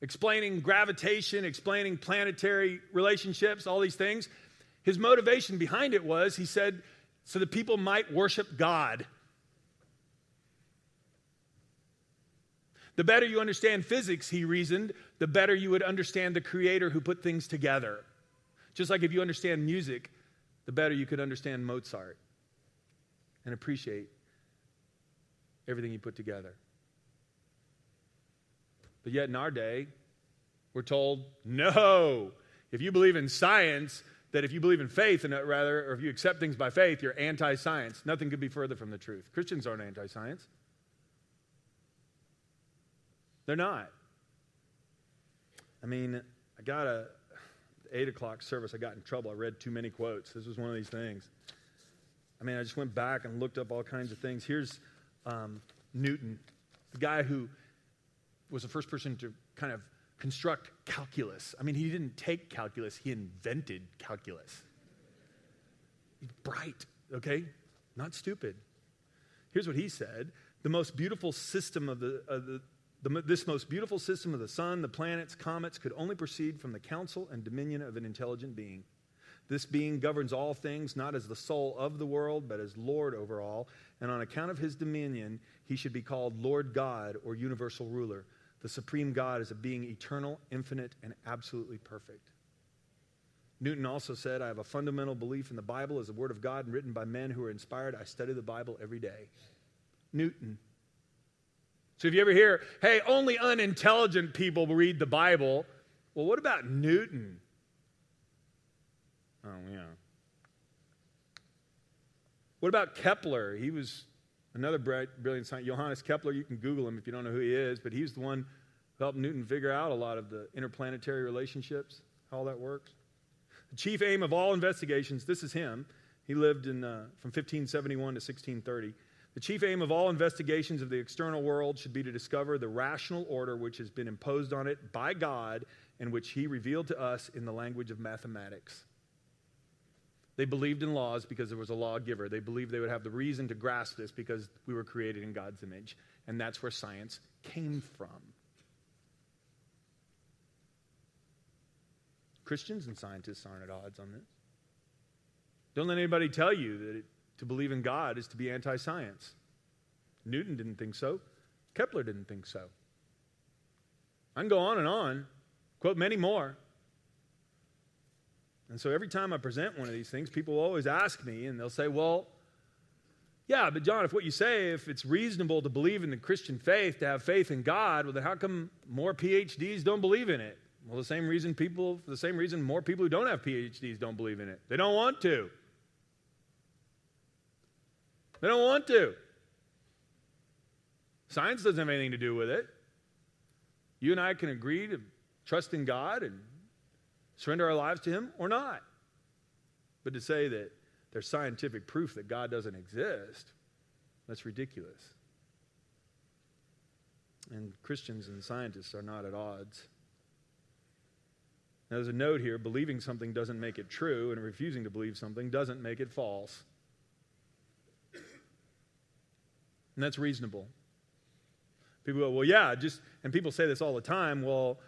explaining 0.00 0.60
gravitation, 0.60 1.44
explaining 1.44 1.98
planetary 1.98 2.80
relationships, 2.92 3.66
all 3.66 3.80
these 3.80 3.96
things. 3.96 4.28
His 4.82 4.98
motivation 4.98 5.58
behind 5.58 5.92
it 5.92 6.04
was, 6.04 6.36
he 6.36 6.46
said, 6.46 6.82
so 7.24 7.38
that 7.38 7.50
people 7.50 7.76
might 7.76 8.12
worship 8.12 8.56
God. 8.56 9.06
The 12.96 13.04
better 13.04 13.26
you 13.26 13.40
understand 13.40 13.84
physics, 13.84 14.30
he 14.30 14.44
reasoned, 14.44 14.92
the 15.18 15.26
better 15.26 15.54
you 15.54 15.70
would 15.70 15.82
understand 15.82 16.36
the 16.36 16.40
creator 16.40 16.90
who 16.90 17.00
put 17.00 17.22
things 17.22 17.48
together. 17.48 18.04
Just 18.74 18.90
like 18.90 19.02
if 19.02 19.12
you 19.12 19.20
understand 19.20 19.64
music, 19.64 20.10
the 20.66 20.72
better 20.72 20.94
you 20.94 21.06
could 21.06 21.20
understand 21.20 21.66
Mozart 21.66 22.16
and 23.44 23.52
appreciate 23.52 24.08
everything 25.68 25.90
he 25.90 25.98
put 25.98 26.16
together. 26.16 26.54
But 29.02 29.12
yet 29.12 29.28
in 29.28 29.36
our 29.36 29.50
day, 29.50 29.86
we're 30.72 30.82
told, 30.82 31.24
no, 31.44 32.32
if 32.72 32.80
you 32.80 32.90
believe 32.90 33.16
in 33.16 33.28
science, 33.28 34.02
that 34.32 34.44
if 34.44 34.52
you 34.52 34.60
believe 34.60 34.80
in 34.80 34.88
faith, 34.88 35.24
and 35.24 35.32
uh, 35.32 35.44
rather, 35.44 35.90
or 35.90 35.94
if 35.94 36.00
you 36.00 36.10
accept 36.10 36.40
things 36.40 36.56
by 36.56 36.68
faith, 36.68 37.02
you're 37.02 37.18
anti 37.18 37.54
science. 37.54 38.02
Nothing 38.04 38.30
could 38.30 38.40
be 38.40 38.48
further 38.48 38.74
from 38.74 38.90
the 38.90 38.98
truth. 38.98 39.30
Christians 39.32 39.66
aren't 39.66 39.82
anti 39.82 40.06
science. 40.06 40.48
They're 43.46 43.56
not. 43.56 43.90
I 45.82 45.86
mean, 45.86 46.20
I 46.58 46.62
got 46.62 46.86
a 46.86 47.06
eight 47.92 48.08
o'clock 48.08 48.42
service. 48.42 48.74
I 48.74 48.78
got 48.78 48.94
in 48.94 49.02
trouble. 49.02 49.30
I 49.30 49.34
read 49.34 49.60
too 49.60 49.70
many 49.70 49.90
quotes. 49.90 50.32
This 50.32 50.46
was 50.46 50.56
one 50.56 50.68
of 50.68 50.74
these 50.74 50.88
things. 50.88 51.30
I 52.40 52.44
mean, 52.44 52.56
I 52.56 52.62
just 52.62 52.76
went 52.76 52.94
back 52.94 53.24
and 53.24 53.40
looked 53.40 53.58
up 53.58 53.70
all 53.70 53.82
kinds 53.82 54.12
of 54.12 54.18
things. 54.18 54.44
Here's 54.44 54.80
um, 55.26 55.60
Newton, 55.92 56.38
the 56.92 56.98
guy 56.98 57.22
who 57.22 57.48
was 58.50 58.62
the 58.62 58.68
first 58.68 58.90
person 58.90 59.16
to 59.16 59.32
kind 59.56 59.72
of 59.72 59.80
construct 60.18 60.70
calculus. 60.84 61.54
I 61.58 61.62
mean, 61.62 61.74
he 61.74 61.88
didn't 61.90 62.16
take 62.16 62.50
calculus, 62.50 62.96
he 62.96 63.12
invented 63.12 63.82
calculus. 63.98 64.62
He's 66.20 66.30
bright, 66.42 66.86
okay? 67.12 67.44
Not 67.96 68.14
stupid. 68.14 68.56
Here's 69.52 69.66
what 69.66 69.76
he 69.76 69.88
said 69.88 70.32
The 70.62 70.68
most 70.68 70.96
beautiful 70.96 71.32
system 71.32 71.88
of 71.88 72.00
the, 72.00 72.22
of 72.28 72.46
the, 72.46 72.60
the, 73.04 73.22
this 73.22 73.46
most 73.46 73.68
beautiful 73.68 73.98
system 73.98 74.32
of 74.32 74.40
the 74.40 74.48
sun, 74.48 74.80
the 74.80 74.88
planets, 74.88 75.34
comets 75.34 75.76
could 75.76 75.92
only 75.96 76.14
proceed 76.14 76.58
from 76.58 76.72
the 76.72 76.78
counsel 76.78 77.28
and 77.30 77.44
dominion 77.44 77.82
of 77.82 77.96
an 77.96 78.04
intelligent 78.04 78.56
being. 78.56 78.82
This 79.48 79.66
being 79.66 80.00
governs 80.00 80.32
all 80.32 80.54
things, 80.54 80.96
not 80.96 81.14
as 81.14 81.28
the 81.28 81.36
soul 81.36 81.76
of 81.78 81.98
the 81.98 82.06
world, 82.06 82.48
but 82.48 82.60
as 82.60 82.78
Lord 82.78 83.14
over 83.14 83.42
all. 83.42 83.68
And 84.00 84.10
on 84.10 84.22
account 84.22 84.50
of 84.50 84.56
his 84.56 84.74
dominion, 84.74 85.38
he 85.66 85.76
should 85.76 85.92
be 85.92 86.00
called 86.00 86.42
Lord 86.42 86.72
God 86.72 87.16
or 87.24 87.34
universal 87.34 87.86
ruler. 87.86 88.24
The 88.62 88.70
supreme 88.70 89.12
God 89.12 89.42
is 89.42 89.50
a 89.50 89.54
being 89.54 89.84
eternal, 89.84 90.40
infinite, 90.50 90.94
and 91.02 91.12
absolutely 91.26 91.76
perfect. 91.76 92.30
Newton 93.60 93.84
also 93.84 94.14
said, 94.14 94.40
I 94.40 94.46
have 94.46 94.58
a 94.58 94.64
fundamental 94.64 95.14
belief 95.14 95.50
in 95.50 95.56
the 95.56 95.62
Bible 95.62 96.00
as 96.00 96.06
the 96.06 96.14
Word 96.14 96.30
of 96.30 96.40
God 96.40 96.64
and 96.64 96.74
written 96.74 96.92
by 96.94 97.04
men 97.04 97.30
who 97.30 97.44
are 97.44 97.50
inspired. 97.50 97.94
I 97.94 98.04
study 98.04 98.32
the 98.32 98.40
Bible 98.40 98.78
every 98.82 98.98
day. 98.98 99.28
Newton. 100.14 100.56
So 101.96 102.08
if 102.08 102.14
you 102.14 102.20
ever 102.20 102.32
hear, 102.32 102.62
hey, 102.82 103.00
only 103.06 103.38
unintelligent 103.38 104.34
people 104.34 104.66
read 104.66 104.98
the 104.98 105.06
Bible, 105.06 105.64
well, 106.14 106.26
what 106.26 106.38
about 106.38 106.68
Newton? 106.68 107.38
Oh, 109.44 109.50
yeah. 109.70 109.80
What 112.60 112.68
about 112.68 112.94
Kepler? 112.94 113.56
He 113.56 113.70
was 113.70 114.04
another 114.54 114.78
brilliant 114.78 115.46
scientist. 115.46 115.66
Johannes 115.66 116.02
Kepler, 116.02 116.32
you 116.32 116.44
can 116.44 116.56
Google 116.56 116.88
him 116.88 116.98
if 116.98 117.06
you 117.06 117.12
don't 117.12 117.24
know 117.24 117.30
who 117.30 117.40
he 117.40 117.54
is, 117.54 117.78
but 117.78 117.92
he's 117.92 118.12
the 118.12 118.20
one 118.20 118.46
who 118.98 119.04
helped 119.04 119.18
Newton 119.18 119.44
figure 119.44 119.70
out 119.70 119.90
a 119.90 119.94
lot 119.94 120.18
of 120.18 120.30
the 120.30 120.48
interplanetary 120.54 121.22
relationships, 121.22 122.00
how 122.30 122.38
all 122.38 122.44
that 122.44 122.58
works. 122.58 122.92
The 123.70 123.76
chief 123.76 124.02
aim 124.02 124.22
of 124.22 124.32
all 124.32 124.54
investigations, 124.54 125.24
this 125.24 125.42
is 125.42 125.52
him. 125.52 125.84
He 126.26 126.34
lived 126.34 126.66
in, 126.66 126.84
uh, 126.84 127.06
from 127.20 127.28
1571 127.28 127.98
to 127.98 128.20
1630. 128.20 128.94
The 129.34 129.40
chief 129.40 129.64
aim 129.64 129.82
of 129.82 129.90
all 129.90 130.10
investigations 130.10 130.80
of 130.80 130.90
the 130.90 130.96
external 130.96 131.42
world 131.42 131.76
should 131.78 131.92
be 131.92 132.04
to 132.04 132.12
discover 132.12 132.56
the 132.56 132.68
rational 132.68 133.26
order 133.28 133.56
which 133.56 133.78
has 133.78 133.90
been 133.90 134.06
imposed 134.06 134.52
on 134.52 134.68
it 134.68 134.92
by 134.92 135.12
God 135.12 135.64
and 135.98 136.12
which 136.12 136.30
He 136.30 136.46
revealed 136.46 136.86
to 136.88 137.00
us 137.00 137.30
in 137.34 137.44
the 137.44 137.52
language 137.52 137.90
of 137.90 137.98
mathematics. 137.98 138.84
They 140.36 140.44
believed 140.44 140.82
in 140.82 140.94
laws 140.94 141.24
because 141.24 141.48
there 141.48 141.58
was 141.58 141.70
a 141.70 141.74
lawgiver. 141.74 142.28
They 142.28 142.40
believed 142.40 142.70
they 142.70 142.80
would 142.80 142.90
have 142.90 143.04
the 143.04 143.10
reason 143.10 143.48
to 143.48 143.54
grasp 143.54 143.96
this 143.96 144.10
because 144.10 144.48
we 144.66 144.74
were 144.74 144.84
created 144.84 145.22
in 145.22 145.32
God's 145.32 145.62
image. 145.62 145.96
And 146.26 146.40
that's 146.40 146.62
where 146.62 146.72
science 146.72 147.20
came 147.42 147.82
from. 147.96 148.08
Christians 152.44 152.86
and 152.86 152.98
scientists 152.98 153.46
aren't 153.46 153.62
at 153.62 153.70
odds 153.70 153.98
on 153.98 154.12
this. 154.12 154.26
Don't 155.74 155.86
let 155.86 155.98
anybody 155.98 156.28
tell 156.28 156.52
you 156.52 156.78
that 156.78 156.96
it, 156.96 157.04
to 157.38 157.44
believe 157.44 157.72
in 157.72 157.82
God 157.82 158.18
is 158.18 158.26
to 158.28 158.36
be 158.36 158.50
anti 158.50 158.76
science. 158.76 159.34
Newton 160.24 160.56
didn't 160.56 160.76
think 160.76 160.94
so. 160.94 161.20
Kepler 161.74 162.02
didn't 162.02 162.28
think 162.28 162.46
so. 162.46 162.64
I 164.36 164.40
can 164.40 164.48
go 164.48 164.58
on 164.58 164.78
and 164.78 164.88
on, 164.88 165.26
quote 165.80 165.96
many 165.96 166.16
more. 166.16 166.56
And 168.70 168.80
so 168.80 168.90
every 168.90 169.08
time 169.08 169.32
I 169.32 169.36
present 169.36 169.78
one 169.78 169.86
of 169.86 169.94
these 169.94 170.10
things, 170.10 170.30
people 170.30 170.58
always 170.58 170.86
ask 170.86 171.24
me, 171.24 171.46
and 171.46 171.60
they'll 171.60 171.70
say, 171.70 171.88
Well, 171.88 172.26
yeah, 173.46 173.68
but 173.68 173.82
John, 173.82 174.04
if 174.04 174.12
what 174.12 174.24
you 174.24 174.30
say, 174.30 174.72
if 174.72 174.88
it's 174.88 175.04
reasonable 175.04 175.60
to 175.62 175.68
believe 175.68 176.02
in 176.02 176.10
the 176.10 176.16
Christian 176.16 176.58
faith, 176.58 176.98
to 177.00 177.06
have 177.06 177.22
faith 177.22 177.50
in 177.50 177.62
God, 177.62 178.06
well, 178.06 178.14
then 178.14 178.22
how 178.22 178.34
come 178.34 178.70
more 178.88 179.12
PhDs 179.12 179.84
don't 179.84 180.00
believe 180.00 180.30
in 180.30 180.40
it? 180.40 180.56
Well, 180.86 180.96
the 180.96 181.04
same 181.04 181.28
reason 181.28 181.54
people, 181.54 182.00
for 182.04 182.10
the 182.10 182.16
same 182.16 182.36
reason 182.36 182.62
more 182.62 182.80
people 182.80 183.04
who 183.04 183.08
don't 183.10 183.26
have 183.26 183.42
PhDs 183.42 183.98
don't 183.98 184.16
believe 184.16 184.40
in 184.40 184.48
it. 184.48 184.60
They 184.68 184.76
don't 184.76 184.94
want 184.94 185.20
to. 185.22 185.50
They 188.44 188.50
don't 188.50 188.60
want 188.60 188.86
to. 188.88 189.14
Science 191.28 191.62
doesn't 191.62 191.78
have 191.78 191.88
anything 191.88 192.10
to 192.10 192.18
do 192.18 192.34
with 192.34 192.50
it. 192.50 192.66
You 194.00 194.12
and 194.12 194.20
I 194.20 194.34
can 194.34 194.50
agree 194.50 194.86
to 194.86 195.00
trust 195.46 195.72
in 195.72 195.86
God 195.86 196.22
and 196.22 196.38
surrender 197.38 197.66
our 197.66 197.74
lives 197.74 198.02
to 198.02 198.10
Him 198.10 198.34
or 198.36 198.50
not. 198.50 198.82
But 200.02 200.12
to 200.12 200.20
say 200.20 200.48
that 200.48 200.72
there's 201.10 201.26
scientific 201.26 201.86
proof 201.86 202.14
that 202.16 202.28
God 202.28 202.50
doesn't 202.50 202.74
exist, 202.74 203.54
that's 204.28 204.44
ridiculous. 204.44 205.14
And 207.50 207.72
Christians 207.82 208.28
and 208.28 208.44
scientists 208.44 208.94
are 208.94 209.00
not 209.00 209.24
at 209.24 209.32
odds. 209.32 209.84
Now, 211.90 211.96
there's 211.96 212.08
a 212.08 212.12
note 212.12 212.42
here 212.42 212.58
believing 212.58 213.00
something 213.00 213.32
doesn't 213.32 213.58
make 213.58 213.78
it 213.78 213.88
true, 213.88 214.32
and 214.32 214.44
refusing 214.44 214.84
to 214.84 214.90
believe 214.90 215.16
something 215.16 215.48
doesn't 215.48 215.80
make 215.80 216.00
it 216.00 216.12
false. 216.12 216.64
And 219.96 220.02
that's 220.02 220.18
reasonable. 220.18 220.66
People 222.04 222.20
go, 222.20 222.30
well, 222.30 222.44
yeah, 222.44 222.74
just, 222.74 223.00
and 223.22 223.32
people 223.32 223.50
say 223.50 223.66
this 223.66 223.80
all 223.80 223.94
the 223.94 224.00
time, 224.00 224.42
well, 224.42 224.78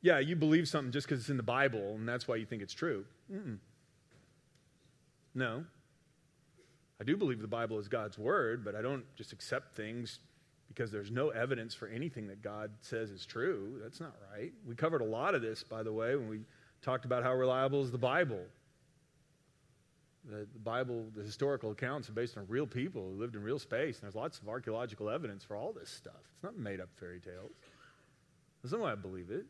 yeah, 0.00 0.18
you 0.18 0.36
believe 0.36 0.68
something 0.68 0.92
just 0.92 1.06
because 1.06 1.20
it's 1.20 1.30
in 1.30 1.36
the 1.36 1.42
Bible 1.42 1.94
and 1.94 2.08
that's 2.08 2.26
why 2.26 2.36
you 2.36 2.46
think 2.46 2.62
it's 2.62 2.72
true. 2.72 3.04
Mm-mm. 3.32 3.58
No. 5.34 5.64
I 7.00 7.04
do 7.04 7.16
believe 7.16 7.40
the 7.40 7.48
Bible 7.48 7.78
is 7.78 7.88
God's 7.88 8.18
word, 8.18 8.64
but 8.64 8.74
I 8.74 8.82
don't 8.82 9.04
just 9.16 9.32
accept 9.32 9.74
things 9.74 10.20
because 10.68 10.90
there's 10.90 11.10
no 11.10 11.30
evidence 11.30 11.74
for 11.74 11.88
anything 11.88 12.26
that 12.28 12.42
God 12.42 12.70
says 12.80 13.10
is 13.10 13.26
true. 13.26 13.78
That's 13.82 14.00
not 14.00 14.14
right. 14.32 14.52
We 14.66 14.74
covered 14.74 15.00
a 15.00 15.06
lot 15.06 15.34
of 15.34 15.42
this, 15.42 15.62
by 15.62 15.82
the 15.82 15.92
way, 15.92 16.16
when 16.16 16.28
we 16.28 16.40
talked 16.82 17.04
about 17.04 17.22
how 17.22 17.34
reliable 17.34 17.82
is 17.82 17.90
the 17.90 17.98
Bible. 17.98 18.40
The, 20.30 20.46
Bible, 20.64 21.04
the 21.14 21.22
historical 21.22 21.70
accounts 21.70 22.08
are 22.08 22.12
based 22.12 22.38
on 22.38 22.46
real 22.48 22.66
people 22.66 23.10
who 23.10 23.20
lived 23.20 23.36
in 23.36 23.42
real 23.42 23.58
space, 23.58 23.96
and 23.96 24.04
there's 24.04 24.14
lots 24.14 24.38
of 24.38 24.48
archaeological 24.48 25.10
evidence 25.10 25.44
for 25.44 25.54
all 25.54 25.72
this 25.72 25.90
stuff. 25.90 26.14
It's 26.34 26.42
not 26.42 26.56
made 26.56 26.80
up 26.80 26.88
fairy 26.98 27.20
tales. 27.20 27.52
That's 28.62 28.72
not 28.72 28.80
why 28.80 28.92
I 28.92 28.94
believe 28.94 29.30
it. 29.30 29.44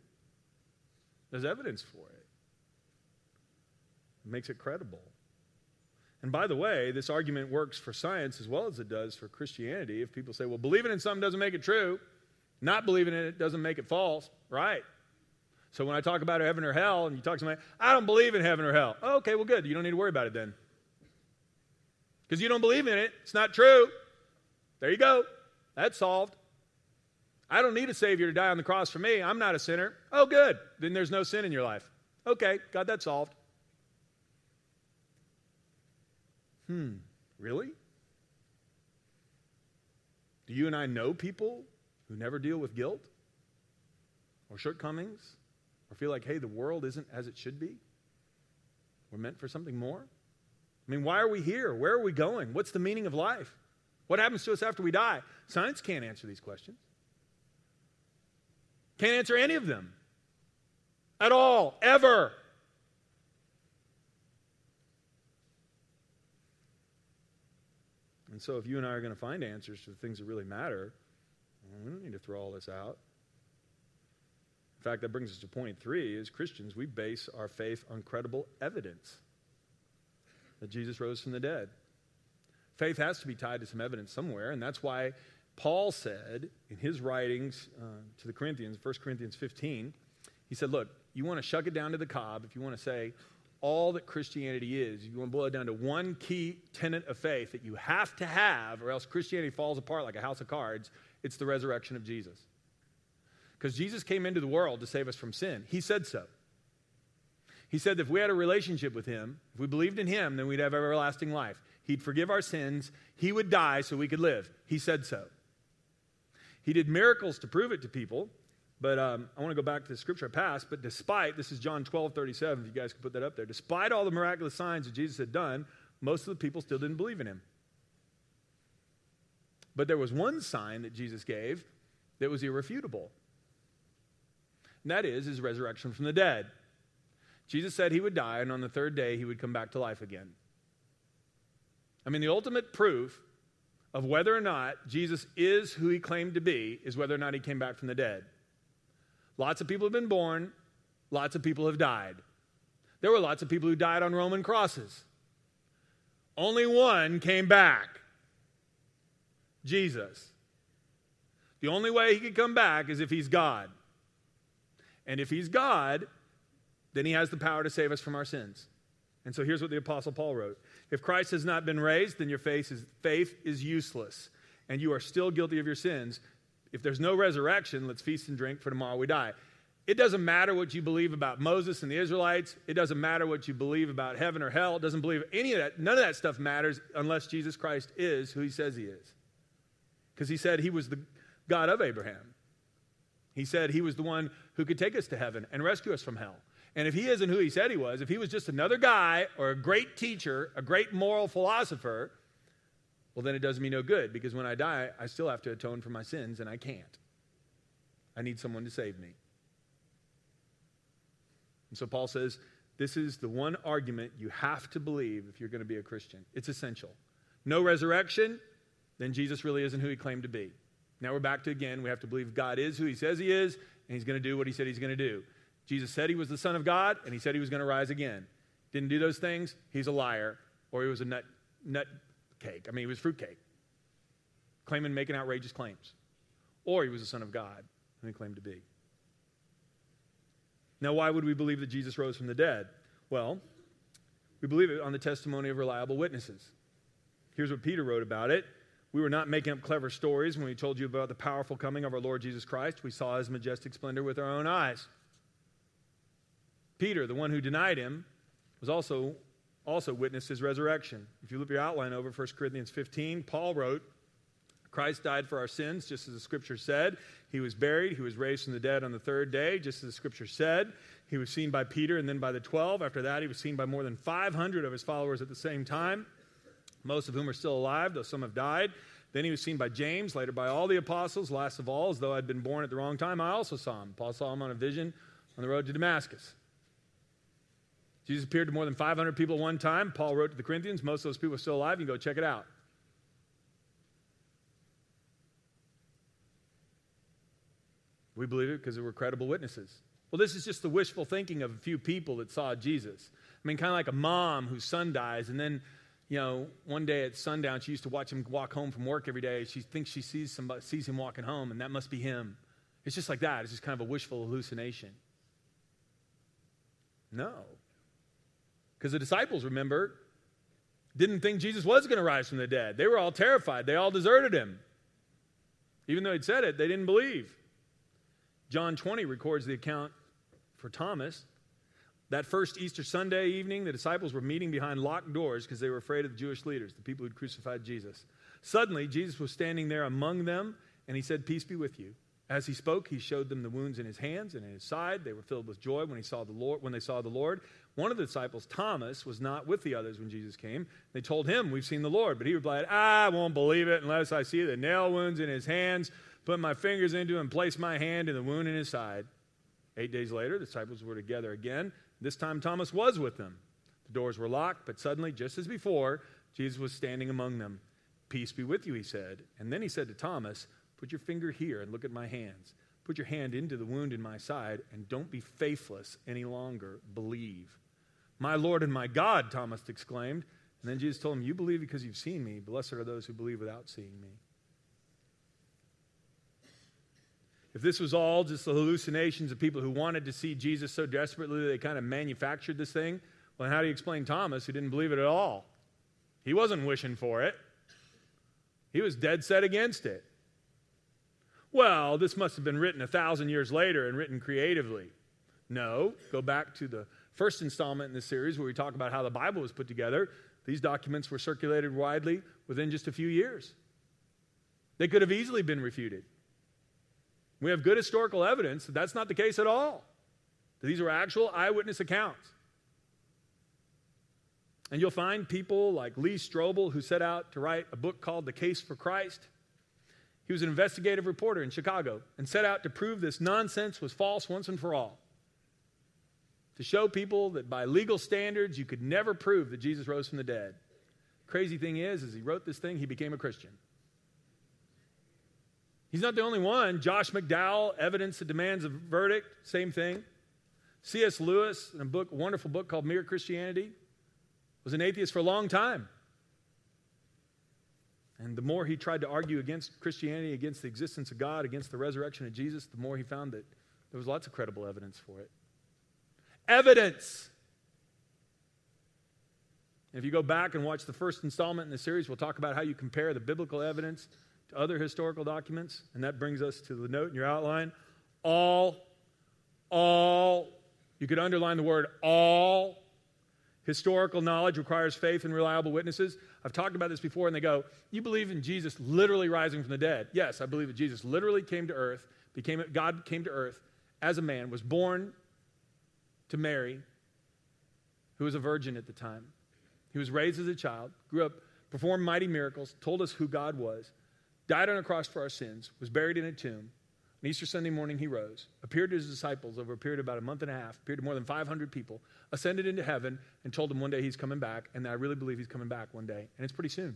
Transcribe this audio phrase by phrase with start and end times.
[1.31, 2.27] There's evidence for it.
[4.27, 5.03] It makes it credible.
[6.23, 9.29] And by the way, this argument works for science as well as it does for
[9.29, 10.03] Christianity.
[10.03, 12.01] If people say, well, believing in something doesn't make it true,
[12.61, 14.83] not believing in it doesn't make it false, right?
[15.71, 18.07] So when I talk about heaven or hell, and you talk to somebody, I don't
[18.07, 18.97] believe in heaven or hell.
[19.03, 19.67] Okay, well, good.
[19.67, 20.55] You don't need to worry about it then.
[22.27, 23.89] Because you don't believe in it, it's not true.
[24.81, 25.25] There you go.
[25.75, 26.37] That's solved.
[27.51, 29.23] I don't need a Savior to die on the cross for me.
[29.23, 29.95] I'm not a sinner.
[30.13, 30.59] Oh, good.
[30.79, 31.89] Then there's no sin in your life.
[32.27, 33.35] Okay, got that solved.
[36.67, 36.95] Hmm,
[37.39, 37.69] really?
[40.47, 41.63] Do you and I know people
[42.09, 43.07] who never deal with guilt
[44.51, 45.37] or shortcomings
[45.91, 47.77] or feel like, hey, the world isn't as it should be?
[49.11, 50.07] We're meant for something more?
[50.87, 51.75] I mean, why are we here?
[51.75, 52.53] Where are we going?
[52.53, 53.55] What's the meaning of life?
[54.07, 55.20] What happens to us after we die?
[55.47, 56.77] Science can't answer these questions.
[58.99, 59.94] Can't answer any of them
[61.20, 62.33] at all, ever.
[68.31, 70.25] And so, if you and I are going to find answers to the things that
[70.25, 70.92] really matter,
[71.85, 72.99] we don't need to throw all this out.
[74.79, 78.03] In fact, that brings us to point three: as Christians, we base our faith on
[78.03, 79.18] credible evidence.
[80.64, 81.68] That Jesus rose from the dead.
[82.77, 85.12] Faith has to be tied to some evidence somewhere, and that's why
[85.57, 89.92] Paul said in his writings uh, to the Corinthians, 1 Corinthians 15,
[90.48, 92.74] he said, Look, you want to shuck it down to the cob, if you want
[92.74, 93.12] to say
[93.61, 97.18] all that Christianity is, you want to boil it down to one key tenet of
[97.18, 100.48] faith that you have to have, or else Christianity falls apart like a house of
[100.48, 100.90] cards,
[101.22, 102.38] it's the resurrection of Jesus.
[103.59, 105.64] Because Jesus came into the world to save us from sin.
[105.68, 106.24] He said so.
[107.75, 110.37] He said that if we had a relationship with Him, if we believed in Him,
[110.37, 111.57] then we'd have everlasting life.
[111.83, 112.93] He'd forgive our sins.
[113.17, 114.49] He would die so we could live.
[114.65, 115.25] He said so.
[116.63, 118.29] He did miracles to prove it to people.
[118.81, 120.71] But um, I want to go back to the scripture I passed.
[120.71, 123.45] But despite, this is John 12, 37, if you guys could put that up there.
[123.45, 125.67] Despite all the miraculous signs that Jesus had done,
[126.01, 127.43] most of the people still didn't believe in him.
[129.75, 131.65] But there was one sign that Jesus gave
[132.21, 133.11] that was irrefutable.
[134.85, 136.47] And that is his resurrection from the dead.
[137.47, 139.79] Jesus said he would die, and on the third day he would come back to
[139.79, 140.31] life again.
[142.07, 143.21] I mean, the ultimate proof
[143.93, 147.35] of whether or not Jesus is who he claimed to be is whether or not
[147.35, 148.25] he came back from the dead.
[149.39, 150.53] Lots of people have been born,
[151.11, 152.17] lots of people have died.
[153.01, 155.05] There were lots of people who died on Roman crosses.
[156.37, 158.01] Only one came back
[159.65, 160.31] Jesus.
[161.61, 163.71] The only way he could come back is if he's God.
[165.07, 166.07] And if he's God,
[166.95, 168.67] then he has the power to save us from our sins.
[169.25, 170.59] And so here's what the Apostle Paul wrote
[170.91, 174.31] If Christ has not been raised, then your faith is, faith is useless,
[174.69, 176.21] and you are still guilty of your sins.
[176.73, 179.33] If there's no resurrection, let's feast and drink, for tomorrow we die.
[179.87, 182.57] It doesn't matter what you believe about Moses and the Israelites.
[182.67, 184.77] It doesn't matter what you believe about heaven or hell.
[184.77, 185.79] It doesn't believe any of that.
[185.79, 189.13] None of that stuff matters unless Jesus Christ is who he says he is.
[190.15, 190.99] Because he said he was the
[191.49, 192.35] God of Abraham.
[193.35, 196.03] He said he was the one who could take us to heaven and rescue us
[196.03, 196.37] from hell.
[196.77, 199.27] And if he isn't who he said he was, if he was just another guy
[199.39, 202.11] or a great teacher, a great moral philosopher,
[203.15, 205.53] well, then it does me no good because when I die, I still have to
[205.53, 206.99] atone for my sins and I can't.
[208.17, 209.15] I need someone to save me.
[211.71, 212.39] And so Paul says,
[212.77, 215.83] this is the one argument you have to believe if you're going to be a
[215.83, 216.25] Christian.
[216.35, 216.91] It's essential.
[217.45, 218.41] No resurrection,
[218.99, 220.51] then Jesus really isn't who he claimed to be.
[221.01, 223.31] Now we're back to again, we have to believe God is who he says he
[223.31, 225.23] is, and he's going to do what he said he's going to do.
[225.66, 227.66] Jesus said he was the Son of God, and he said he was going to
[227.66, 228.27] rise again.
[228.72, 230.38] Didn't do those things, he's a liar,
[230.72, 231.24] or he was a nut,
[231.64, 231.87] nut
[232.40, 232.66] cake.
[232.68, 233.38] I mean, he was fruitcake,
[234.66, 235.94] claiming making outrageous claims.
[236.64, 237.64] Or he was the Son of God,
[238.03, 238.62] and he claimed to be.
[240.81, 242.66] Now, why would we believe that Jesus rose from the dead?
[243.09, 243.38] Well,
[244.40, 246.50] we believe it on the testimony of reliable witnesses.
[247.37, 248.44] Here's what Peter wrote about it.
[248.92, 251.85] We were not making up clever stories when we told you about the powerful coming
[251.85, 252.83] of our Lord Jesus Christ.
[252.85, 254.87] We saw his majestic splendor with our own eyes.
[256.79, 258.05] Peter, the one who denied him,
[258.61, 259.15] was also
[259.67, 261.07] also witnessed his resurrection.
[261.23, 263.83] If you look your outline over 1 Corinthians 15, Paul wrote,
[264.71, 266.97] Christ died for our sins, just as the scripture said.
[267.31, 267.95] He was buried.
[267.95, 270.73] He was raised from the dead on the third day, just as the scripture said.
[271.07, 272.83] He was seen by Peter and then by the 12.
[272.83, 275.65] After that, he was seen by more than 500 of his followers at the same
[275.65, 276.07] time,
[276.83, 278.73] most of whom are still alive, though some have died.
[279.13, 281.31] Then he was seen by James, later by all the apostles.
[281.31, 283.81] Last of all, as though I'd been born at the wrong time, I also saw
[283.81, 283.95] him.
[283.97, 284.93] Paul saw him on a vision
[285.39, 286.35] on the road to Damascus.
[288.07, 289.93] Jesus appeared to more than 500 people at one time.
[289.93, 290.83] Paul wrote to the Corinthians.
[290.83, 291.81] Most of those people are still alive.
[291.81, 292.47] You can go check it out.
[298.17, 299.83] We believe it because there were credible witnesses.
[300.11, 303.11] Well, this is just the wishful thinking of a few people that saw Jesus.
[303.12, 305.61] I mean, kind of like a mom whose son dies, and then,
[306.09, 309.09] you know, one day at sundown, she used to watch him walk home from work
[309.09, 309.45] every day.
[309.45, 312.37] She thinks she sees somebody, sees him walking home, and that must be him.
[312.85, 313.43] It's just like that.
[313.43, 314.90] It's just kind of a wishful hallucination.
[317.11, 317.33] No.
[318.85, 319.94] Because the disciples, remember,
[320.94, 322.77] didn't think Jesus was going to rise from the dead.
[322.77, 323.64] They were all terrified.
[323.64, 324.59] They all deserted him.
[325.88, 327.35] Even though he'd said it, they didn't believe.
[328.51, 329.90] John 20 records the account
[330.59, 331.25] for Thomas.
[332.11, 335.79] That first Easter Sunday evening, the disciples were meeting behind locked doors because they were
[335.79, 338.05] afraid of the Jewish leaders, the people who'd crucified Jesus.
[338.42, 340.57] Suddenly, Jesus was standing there among them,
[340.88, 341.94] and he said, Peace be with you.
[342.31, 345.05] As he spoke, he showed them the wounds in his hands and in his side.
[345.05, 347.43] They were filled with joy when, he saw the Lord, when they saw the Lord.
[347.75, 350.67] One of the disciples, Thomas, was not with the others when Jesus came.
[350.95, 352.17] They told him, We've seen the Lord.
[352.17, 355.45] But he replied, I won't believe it unless I see the nail wounds in his
[355.45, 355.91] hands,
[356.25, 359.05] put my fingers into and place my hand in the wound in his side.
[359.77, 361.73] Eight days later, the disciples were together again.
[362.01, 363.37] This time Thomas was with them.
[363.87, 366.01] The doors were locked, but suddenly, just as before,
[366.35, 367.61] Jesus was standing among them.
[368.09, 369.25] Peace be with you, he said.
[369.39, 370.47] And then he said to Thomas,
[370.85, 372.53] Put your finger here and look at my hands.
[372.85, 376.81] Put your hand into the wound in my side, and don't be faithless any longer.
[376.92, 377.57] Believe.
[378.18, 380.25] My Lord and my God, Thomas exclaimed.
[380.61, 382.38] And then Jesus told him, You believe because you've seen me.
[382.38, 384.11] Blessed are those who believe without seeing me.
[387.55, 390.85] If this was all just the hallucinations of people who wanted to see Jesus so
[390.85, 393.01] desperately they kind of manufactured this thing,
[393.38, 395.47] well, how do you explain Thomas who didn't believe it at all?
[396.27, 397.37] He wasn't wishing for it,
[398.75, 400.05] he was dead set against it.
[401.55, 404.88] Well, this must have been written a thousand years later and written creatively.
[405.49, 409.05] No, go back to the first installment in this series where we talk about how
[409.05, 410.11] the Bible was put together.
[410.47, 413.55] These documents were circulated widely within just a few years.
[414.79, 416.03] They could have easily been refuted.
[417.40, 419.85] We have good historical evidence that that's not the case at all.
[420.61, 422.31] These were actual eyewitness accounts.
[424.73, 428.27] And you'll find people like Lee Strobel, who set out to write a book called
[428.27, 429.29] The Case for Christ.
[430.27, 433.93] He was an investigative reporter in Chicago and set out to prove this nonsense was
[433.93, 434.99] false once and for all.
[436.57, 440.19] To show people that by legal standards, you could never prove that Jesus rose from
[440.19, 440.55] the dead.
[441.27, 443.51] Crazy thing is, as he wrote this thing, he became a Christian.
[445.91, 446.81] He's not the only one.
[446.81, 450.03] Josh McDowell, Evidence That Demands a Verdict, same thing.
[450.83, 451.21] C.S.
[451.21, 453.71] Lewis, in a book, wonderful book called Mere Christianity,
[454.65, 455.89] was an atheist for a long time.
[458.25, 461.71] And the more he tried to argue against Christianity, against the existence of God, against
[461.71, 463.45] the resurrection of Jesus, the more he found that
[463.91, 465.31] there was lots of credible evidence for it.
[466.49, 467.29] Evidence!
[469.93, 472.39] And if you go back and watch the first installment in the series, we'll talk
[472.39, 474.09] about how you compare the biblical evidence
[474.51, 475.83] to other historical documents.
[475.95, 477.73] And that brings us to the note in your outline.
[478.23, 478.77] All,
[479.71, 480.49] all,
[480.99, 482.84] you could underline the word all.
[483.64, 486.18] Historical knowledge requires faith and reliable witnesses.
[486.44, 489.70] I've talked about this before, and they go, You believe in Jesus literally rising from
[489.70, 490.09] the dead?
[490.12, 493.59] Yes, I believe that Jesus literally came to earth, became, God came to earth
[494.03, 495.14] as a man, was born
[496.29, 496.81] to Mary,
[498.18, 499.24] who was a virgin at the time.
[499.92, 501.33] He was raised as a child, grew up,
[501.70, 503.92] performed mighty miracles, told us who God was,
[504.46, 506.70] died on a cross for our sins, was buried in a tomb.
[507.25, 510.19] On Easter Sunday morning, he rose, appeared to his disciples over a period of about
[510.19, 513.53] a month and a half, appeared to more than 500 people, ascended into heaven, and
[513.53, 516.05] told them one day he's coming back, and I really believe he's coming back one
[516.05, 516.95] day, and it's pretty soon.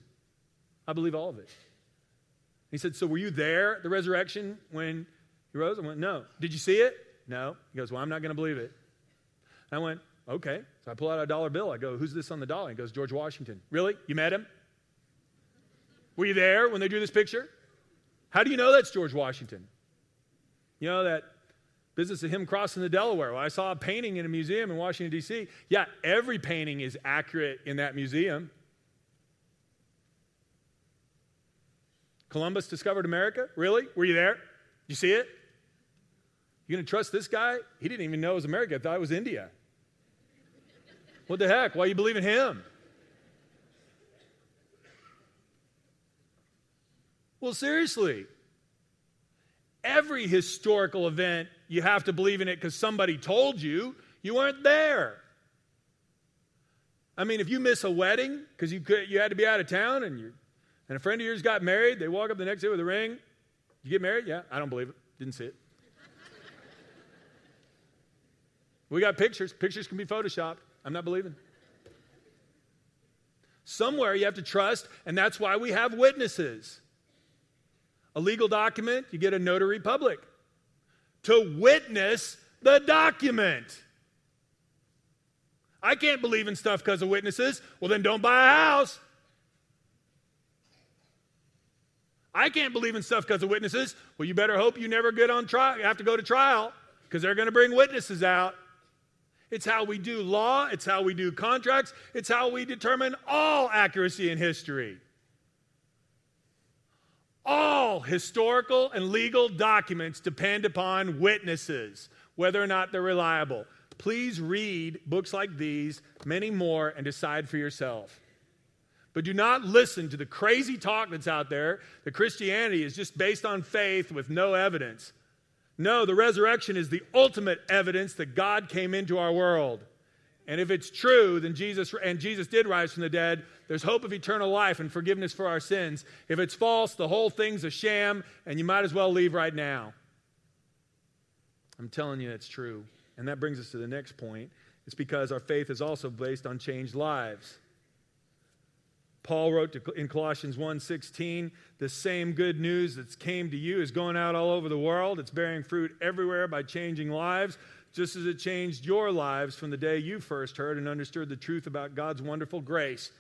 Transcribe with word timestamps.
I 0.87 0.93
believe 0.93 1.15
all 1.15 1.31
of 1.31 1.39
it. 1.39 1.49
He 2.71 2.77
said, 2.77 2.95
So 2.95 3.07
were 3.07 3.17
you 3.17 3.31
there 3.31 3.77
at 3.77 3.83
the 3.83 3.89
resurrection 3.89 4.59
when 4.71 5.07
he 5.51 5.59
rose? 5.59 5.79
I 5.79 5.81
went, 5.81 5.99
No. 5.99 6.25
Did 6.39 6.53
you 6.53 6.59
see 6.59 6.77
it? 6.77 6.95
No. 7.27 7.57
He 7.73 7.79
goes, 7.79 7.91
Well, 7.91 8.03
I'm 8.03 8.11
not 8.11 8.21
going 8.21 8.29
to 8.29 8.35
believe 8.35 8.59
it. 8.59 8.71
I 9.73 9.79
went, 9.79 9.99
Okay. 10.29 10.61
So 10.85 10.91
I 10.91 10.95
pull 10.95 11.11
out 11.11 11.21
a 11.21 11.27
dollar 11.27 11.49
bill. 11.49 11.71
I 11.71 11.79
go, 11.79 11.97
Who's 11.97 12.13
this 12.13 12.31
on 12.31 12.39
the 12.39 12.45
dollar? 12.45 12.69
He 12.69 12.75
goes, 12.75 12.93
George 12.93 13.13
Washington. 13.13 13.63
Really? 13.71 13.95
You 14.07 14.15
met 14.15 14.35
him? 14.35 14.47
Were 16.17 16.27
you 16.27 16.35
there 16.35 16.69
when 16.69 16.83
they 16.83 16.89
drew 16.89 17.01
this 17.01 17.11
picture? 17.11 17.49
How 18.29 18.45
do 18.45 18.51
you 18.51 18.59
know 18.59 18.73
that's 18.73 18.91
George 18.91 19.15
Washington? 19.15 19.67
You 20.81 20.89
know 20.89 21.05
that 21.05 21.25
business 21.95 22.23
of 22.23 22.31
him 22.31 22.47
crossing 22.47 22.83
the 22.83 22.89
Delaware. 22.89 23.33
Well, 23.33 23.43
I 23.43 23.49
saw 23.49 23.73
a 23.73 23.77
painting 23.77 24.19
in 24.19 24.25
a 24.25 24.29
museum 24.29 24.71
in 24.71 24.77
Washington, 24.77 25.11
D.C. 25.11 25.49
Yeah, 25.69 25.87
every 26.05 26.39
painting 26.39 26.81
is 26.81 26.97
accurate 27.05 27.59
in 27.67 27.79
that 27.79 27.97
museum. 27.97 28.51
Columbus 32.29 32.69
discovered 32.69 33.05
America? 33.05 33.49
Really? 33.57 33.85
Were 33.97 34.05
you 34.05 34.15
there? 34.15 34.39
You 34.87 34.95
see 34.95 35.13
it? 35.13 35.27
You 36.67 36.77
gonna 36.77 36.87
trust 36.87 37.11
this 37.11 37.27
guy? 37.27 37.57
He 37.81 37.89
didn't 37.89 38.05
even 38.05 38.21
know 38.21 38.33
it 38.33 38.37
was 38.37 38.45
America. 38.45 38.75
I 38.75 38.79
thought 38.79 38.95
it 38.95 39.01
was 39.01 39.11
India. 39.11 39.49
What 41.27 41.39
the 41.39 41.49
heck? 41.49 41.75
Why 41.75 41.87
you 41.87 41.95
believe 41.95 42.17
in 42.17 42.23
him? 42.23 42.63
Well, 47.41 47.55
seriously, 47.55 48.27
every 49.89 50.27
historical 50.27 51.09
event, 51.09 51.49
you 51.67 51.83
have 51.83 52.05
to 52.05 52.13
believe 52.13 52.41
in 52.41 52.49
it 52.49 52.57
because 52.57 52.75
somebody 52.75 53.17
told 53.17 53.61
you 53.61 53.97
you 54.23 54.35
weren't 54.35 54.63
there. 54.63 55.17
I 57.17 57.25
mean, 57.25 57.41
if 57.41 57.49
you 57.49 57.59
miss 57.59 57.83
a 57.83 57.91
wedding 57.91 58.45
because 58.57 58.73
you, 58.73 58.85
you 59.09 59.19
had 59.19 59.31
to 59.31 59.35
be 59.35 59.47
out 59.47 59.59
of 59.59 59.67
town 59.67 60.05
and, 60.05 60.21
you 60.21 60.33
and 60.89 60.97
a 60.97 61.01
friend 61.01 61.21
of 61.21 61.27
yours 61.27 61.43
got 61.43 61.63
married, 61.63 61.99
they 61.99 62.09
walk 62.09 62.31
up 62.31 62.39
the 62.39 62.45
next 62.45 62.63
day 62.63 62.69
with 62.69 62.79
a 62.79 62.85
ring. 62.85 63.19
You 63.83 63.91
get 63.91 64.03
married? 64.03 64.27
Yeah, 64.27 64.43
I 64.51 64.59
don't 64.59 64.69
believe 64.69 64.91
it. 64.91 64.95
Didn't 65.19 65.35
see 65.35 65.47
it. 65.47 65.55
we 68.91 69.01
got 69.01 69.17
pictures. 69.17 69.53
Pictures 69.53 69.87
can 69.87 69.97
be 69.97 70.05
photoshopped. 70.05 70.59
I'm 70.85 70.93
not 70.93 71.05
believing. 71.05 71.35
Somewhere 73.65 74.15
you 74.15 74.25
have 74.25 74.35
to 74.35 74.43
trust, 74.43 74.89
and 75.05 75.19
that's 75.19 75.39
why 75.39 75.57
we 75.57 75.73
have 75.73 75.93
witnesses. 75.95 76.81
A 78.17 78.21
legal 78.21 78.49
document, 78.49 79.07
you 79.11 79.19
get 79.19 79.35
a 79.35 79.39
notary 79.39 79.81
public 79.81 80.19
to 81.25 81.57
witness 81.59 82.37
the 82.63 82.81
document. 82.81 83.83
I 85.83 85.95
can't 85.95 86.21
believe 86.21 86.49
in 86.49 86.57
stuff 86.57 86.85
because 86.85 87.03
of 87.03 87.09
witnesses. 87.09 87.63
Well, 87.81 87.89
then 87.89 88.03
don't 88.03 88.21
buy 88.23 88.47
a 88.47 88.55
house. 88.55 88.99
I 92.35 92.51
can't 92.51 92.73
believe 92.73 92.95
in 92.95 93.03
stuff 93.03 93.27
because 93.27 93.43
of 93.43 93.51
witnesses. 93.51 93.95
Well, 94.17 94.27
you 94.27 94.35
better 94.35 94.57
hope 94.57 94.79
you 94.79 94.89
never 94.89 95.13
get 95.13 95.31
on 95.31 95.47
trial. 95.47 95.79
You 95.79 95.85
have 95.85 95.97
to 95.99 96.05
go 96.05 96.17
to 96.17 96.23
trial 96.23 96.73
because 97.05 97.23
they're 97.23 97.35
going 97.35 97.47
to 97.47 97.53
bring 97.53 97.75
witnesses 97.75 98.23
out. 98.23 98.55
It's 99.51 99.65
how 99.65 99.85
we 99.85 99.99
do 99.99 100.23
law, 100.23 100.69
it's 100.71 100.85
how 100.85 101.03
we 101.03 101.15
do 101.15 101.33
contracts, 101.33 101.95
it's 102.13 102.29
how 102.29 102.51
we 102.51 102.67
determine 102.67 103.15
all 103.27 103.71
accuracy 103.73 104.31
in 104.31 104.37
history. 104.37 104.99
All 107.51 108.01
historical 108.01 108.91
and 108.93 109.09
legal 109.09 109.49
documents 109.49 110.21
depend 110.21 110.67
upon 110.67 111.19
witnesses, 111.19 112.11
whether 112.37 112.63
or 112.63 112.67
not 112.67 112.93
they're 112.93 113.01
reliable. 113.01 113.65
Please 113.97 114.39
read 114.39 115.01
books 115.07 115.33
like 115.33 115.57
these, 115.57 116.03
many 116.27 116.51
more, 116.51 116.91
and 116.91 117.07
decide 117.07 117.49
for 117.49 117.57
yourself. 117.57 118.21
But 119.15 119.25
do 119.25 119.33
not 119.33 119.63
listen 119.63 120.11
to 120.11 120.19
the 120.19 120.27
crazy 120.27 120.77
talk 120.77 121.09
that's 121.11 121.27
out 121.27 121.49
there 121.49 121.81
that 122.05 122.13
Christianity 122.13 122.85
is 122.85 122.95
just 122.95 123.17
based 123.17 123.47
on 123.47 123.63
faith 123.63 124.13
with 124.13 124.29
no 124.29 124.53
evidence. 124.53 125.15
No, 125.79 126.05
the 126.05 126.15
resurrection 126.15 126.77
is 126.77 126.91
the 126.91 127.03
ultimate 127.15 127.61
evidence 127.71 128.13
that 128.15 128.35
God 128.35 128.69
came 128.69 128.93
into 128.93 129.17
our 129.17 129.33
world. 129.33 129.81
And 130.47 130.61
if 130.61 130.71
it's 130.71 130.91
true, 130.91 131.41
then 131.41 131.55
Jesus, 131.55 131.95
and 132.05 132.19
Jesus 132.19 132.47
did 132.47 132.67
rise 132.67 132.93
from 132.93 133.03
the 133.03 133.09
dead, 133.09 133.45
there's 133.69 133.83
hope 133.83 134.05
of 134.05 134.13
eternal 134.13 134.51
life 134.51 134.81
and 134.81 134.91
forgiveness 134.91 135.33
for 135.33 135.47
our 135.47 135.61
sins. 135.61 136.05
If 136.29 136.39
it's 136.39 136.55
false, 136.55 136.95
the 136.95 137.09
whole 137.09 137.31
thing's 137.31 137.65
a 137.65 137.71
sham, 137.71 138.25
and 138.47 138.59
you 138.59 138.65
might 138.65 138.85
as 138.85 138.95
well 138.95 139.13
leave 139.13 139.35
right 139.35 139.55
now. 139.55 139.93
I'm 141.79 141.89
telling 141.89 142.21
you 142.21 142.31
it's 142.31 142.49
true. 142.49 142.85
And 143.17 143.29
that 143.29 143.41
brings 143.41 143.61
us 143.61 143.71
to 143.71 143.77
the 143.77 143.87
next 143.87 144.17
point. 144.17 144.51
It's 144.87 144.95
because 144.95 145.31
our 145.31 145.41
faith 145.41 145.71
is 145.71 145.83
also 145.83 146.09
based 146.09 146.47
on 146.47 146.59
changed 146.59 146.95
lives. 146.95 147.59
Paul 149.23 149.53
wrote 149.53 149.73
to, 149.75 149.93
in 149.93 150.09
Colossians 150.09 150.57
1:16, 150.57 151.51
the 151.79 151.89
same 151.89 152.33
good 152.33 152.59
news 152.59 152.97
that 152.97 153.19
came 153.19 153.51
to 153.51 153.57
you 153.57 153.83
is 153.83 153.91
going 153.91 154.17
out 154.17 154.35
all 154.35 154.51
over 154.51 154.71
the 154.71 154.79
world. 154.79 155.21
It's 155.21 155.31
bearing 155.31 155.63
fruit 155.63 155.95
everywhere 156.01 156.49
by 156.49 156.63
changing 156.63 157.11
lives 157.11 157.59
just 157.93 158.17
as 158.17 158.27
it 158.27 158.39
changed 158.39 158.85
your 158.85 159.11
lives 159.11 159.57
from 159.57 159.71
the 159.71 159.77
day 159.77 159.99
you 159.99 160.21
first 160.21 160.57
heard 160.57 160.79
and 160.79 160.89
understood 160.89 161.29
the 161.29 161.37
truth 161.37 161.67
about 161.67 161.95
God's 161.95 162.23
wonderful 162.23 162.61
grace. 162.61 163.11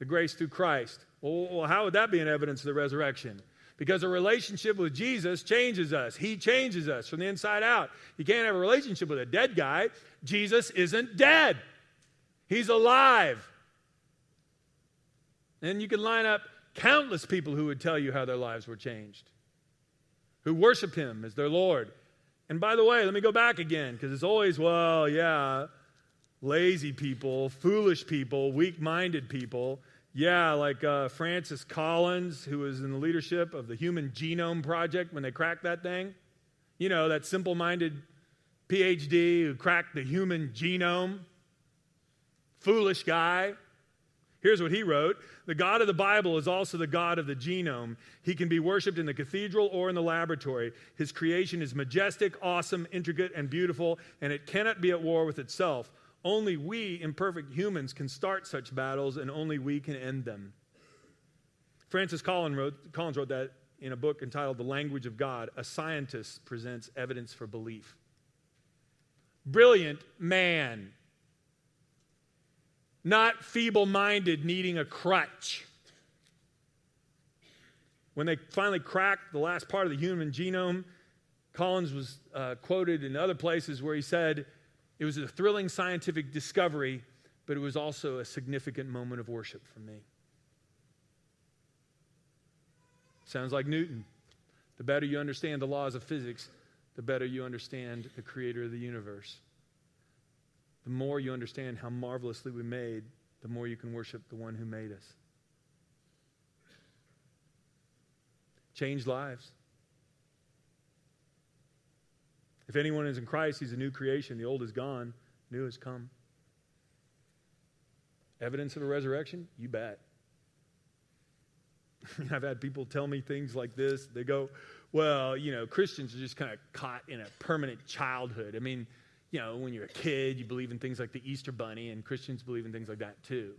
The 0.00 0.04
grace 0.04 0.34
through 0.34 0.48
Christ. 0.48 0.98
Well, 1.20 1.66
how 1.68 1.84
would 1.84 1.92
that 1.92 2.10
be 2.10 2.18
an 2.18 2.26
evidence 2.26 2.60
of 2.60 2.66
the 2.66 2.74
resurrection? 2.74 3.40
Because 3.76 4.02
a 4.02 4.08
relationship 4.08 4.76
with 4.76 4.94
Jesus 4.94 5.42
changes 5.42 5.92
us. 5.92 6.16
He 6.16 6.36
changes 6.36 6.88
us 6.88 7.06
from 7.06 7.20
the 7.20 7.26
inside 7.26 7.62
out. 7.62 7.90
You 8.16 8.24
can't 8.24 8.44
have 8.44 8.56
a 8.56 8.58
relationship 8.58 9.08
with 9.08 9.20
a 9.20 9.26
dead 9.26 9.54
guy. 9.54 9.90
Jesus 10.24 10.70
isn't 10.70 11.16
dead, 11.16 11.56
he's 12.48 12.68
alive. 12.68 13.46
And 15.62 15.80
you 15.80 15.88
can 15.88 16.02
line 16.02 16.26
up 16.26 16.40
countless 16.74 17.26
people 17.26 17.54
who 17.54 17.66
would 17.66 17.80
tell 17.80 17.98
you 17.98 18.12
how 18.12 18.24
their 18.24 18.36
lives 18.36 18.66
were 18.66 18.76
changed, 18.76 19.28
who 20.44 20.54
worship 20.54 20.94
him 20.94 21.24
as 21.24 21.34
their 21.34 21.48
Lord. 21.48 21.92
And 22.48 22.58
by 22.58 22.76
the 22.76 22.84
way, 22.84 23.04
let 23.04 23.12
me 23.12 23.20
go 23.20 23.32
back 23.32 23.58
again, 23.58 23.94
because 23.94 24.10
it's 24.10 24.22
always, 24.22 24.58
well, 24.58 25.08
yeah, 25.08 25.66
lazy 26.40 26.92
people, 26.92 27.50
foolish 27.50 28.06
people, 28.06 28.52
weak 28.52 28.80
minded 28.80 29.28
people. 29.28 29.80
Yeah, 30.12 30.52
like 30.52 30.82
uh, 30.82 31.08
Francis 31.08 31.62
Collins, 31.62 32.44
who 32.44 32.58
was 32.58 32.80
in 32.80 32.90
the 32.90 32.98
leadership 32.98 33.54
of 33.54 33.68
the 33.68 33.76
Human 33.76 34.10
Genome 34.10 34.62
Project 34.62 35.14
when 35.14 35.22
they 35.22 35.30
cracked 35.30 35.62
that 35.62 35.82
thing. 35.82 36.14
You 36.78 36.88
know, 36.88 37.08
that 37.08 37.24
simple 37.26 37.54
minded 37.54 38.02
PhD 38.68 39.44
who 39.44 39.54
cracked 39.54 39.94
the 39.94 40.02
human 40.02 40.50
genome. 40.54 41.20
Foolish 42.58 43.04
guy. 43.04 43.52
Here's 44.40 44.60
what 44.60 44.72
he 44.72 44.82
wrote 44.82 45.16
The 45.46 45.54
God 45.54 45.80
of 45.80 45.86
the 45.86 45.94
Bible 45.94 46.38
is 46.38 46.48
also 46.48 46.76
the 46.76 46.86
God 46.86 47.18
of 47.18 47.26
the 47.26 47.36
genome. 47.36 47.96
He 48.22 48.34
can 48.34 48.48
be 48.48 48.58
worshiped 48.58 48.98
in 48.98 49.06
the 49.06 49.14
cathedral 49.14 49.68
or 49.72 49.88
in 49.88 49.94
the 49.94 50.02
laboratory. 50.02 50.72
His 50.96 51.12
creation 51.12 51.62
is 51.62 51.74
majestic, 51.74 52.34
awesome, 52.42 52.86
intricate, 52.90 53.32
and 53.36 53.48
beautiful, 53.48 53.98
and 54.20 54.32
it 54.32 54.46
cannot 54.46 54.80
be 54.80 54.90
at 54.90 55.00
war 55.00 55.24
with 55.24 55.38
itself. 55.38 55.90
Only 56.24 56.56
we, 56.56 57.00
imperfect 57.00 57.52
humans, 57.52 57.92
can 57.92 58.08
start 58.08 58.46
such 58.46 58.74
battles, 58.74 59.16
and 59.16 59.30
only 59.30 59.58
we 59.58 59.80
can 59.80 59.96
end 59.96 60.24
them. 60.24 60.52
Francis 61.88 62.22
Collins 62.22 62.56
wrote, 62.56 62.92
Collins 62.92 63.16
wrote 63.16 63.28
that 63.28 63.52
in 63.80 63.92
a 63.92 63.96
book 63.96 64.22
entitled 64.22 64.58
The 64.58 64.64
Language 64.64 65.06
of 65.06 65.16
God. 65.16 65.48
A 65.56 65.64
scientist 65.64 66.44
presents 66.44 66.90
evidence 66.96 67.32
for 67.32 67.46
belief. 67.46 67.96
Brilliant 69.46 70.00
man, 70.18 70.92
not 73.02 73.42
feeble 73.42 73.86
minded, 73.86 74.44
needing 74.44 74.76
a 74.76 74.84
crutch. 74.84 75.64
When 78.12 78.26
they 78.26 78.36
finally 78.36 78.80
cracked 78.80 79.32
the 79.32 79.38
last 79.38 79.68
part 79.68 79.86
of 79.86 79.92
the 79.92 79.98
human 79.98 80.30
genome, 80.30 80.84
Collins 81.54 81.92
was 81.94 82.18
uh, 82.34 82.56
quoted 82.56 83.02
in 83.02 83.16
other 83.16 83.34
places 83.34 83.82
where 83.82 83.94
he 83.94 84.02
said, 84.02 84.44
it 85.00 85.04
was 85.06 85.16
a 85.16 85.26
thrilling 85.26 85.68
scientific 85.68 86.30
discovery, 86.30 87.02
but 87.46 87.56
it 87.56 87.60
was 87.60 87.74
also 87.74 88.18
a 88.18 88.24
significant 88.24 88.88
moment 88.88 89.18
of 89.18 89.28
worship 89.28 89.66
for 89.66 89.80
me. 89.80 89.96
Sounds 93.24 93.52
like 93.52 93.66
Newton. 93.66 94.04
The 94.76 94.84
better 94.84 95.06
you 95.06 95.18
understand 95.18 95.62
the 95.62 95.66
laws 95.66 95.94
of 95.94 96.04
physics, 96.04 96.50
the 96.96 97.02
better 97.02 97.24
you 97.24 97.44
understand 97.44 98.10
the 98.14 98.22
creator 98.22 98.64
of 98.64 98.72
the 98.72 98.78
universe. 98.78 99.38
The 100.84 100.90
more 100.90 101.18
you 101.18 101.32
understand 101.32 101.78
how 101.78 101.88
marvelously 101.88 102.52
we 102.52 102.62
made, 102.62 103.04
the 103.40 103.48
more 103.48 103.66
you 103.66 103.76
can 103.76 103.94
worship 103.94 104.22
the 104.28 104.36
one 104.36 104.54
who 104.54 104.66
made 104.66 104.92
us. 104.92 105.14
Change 108.74 109.06
lives. 109.06 109.50
If 112.70 112.76
anyone 112.76 113.04
is 113.04 113.18
in 113.18 113.26
Christ, 113.26 113.58
he's 113.58 113.72
a 113.72 113.76
new 113.76 113.90
creation. 113.90 114.38
The 114.38 114.44
old 114.44 114.62
is 114.62 114.70
gone, 114.70 115.12
new 115.50 115.64
has 115.64 115.76
come. 115.76 116.08
Evidence 118.40 118.76
of 118.76 118.82
a 118.82 118.84
resurrection? 118.84 119.48
You 119.58 119.68
bet. 119.68 119.98
I've 122.30 122.44
had 122.44 122.60
people 122.60 122.84
tell 122.84 123.08
me 123.08 123.22
things 123.22 123.56
like 123.56 123.74
this. 123.74 124.06
They 124.14 124.22
go, 124.22 124.50
well, 124.92 125.36
you 125.36 125.50
know, 125.50 125.66
Christians 125.66 126.14
are 126.14 126.18
just 126.18 126.36
kind 126.36 126.52
of 126.52 126.60
caught 126.72 127.02
in 127.08 127.22
a 127.22 127.26
permanent 127.40 127.84
childhood. 127.88 128.54
I 128.54 128.60
mean, 128.60 128.86
you 129.32 129.40
know, 129.40 129.56
when 129.56 129.74
you're 129.74 129.86
a 129.86 129.88
kid, 129.88 130.38
you 130.38 130.44
believe 130.44 130.70
in 130.70 130.78
things 130.78 131.00
like 131.00 131.10
the 131.10 131.28
Easter 131.28 131.50
Bunny, 131.50 131.90
and 131.90 132.04
Christians 132.04 132.40
believe 132.44 132.66
in 132.66 132.72
things 132.72 132.88
like 132.88 133.00
that 133.00 133.20
too. 133.24 133.54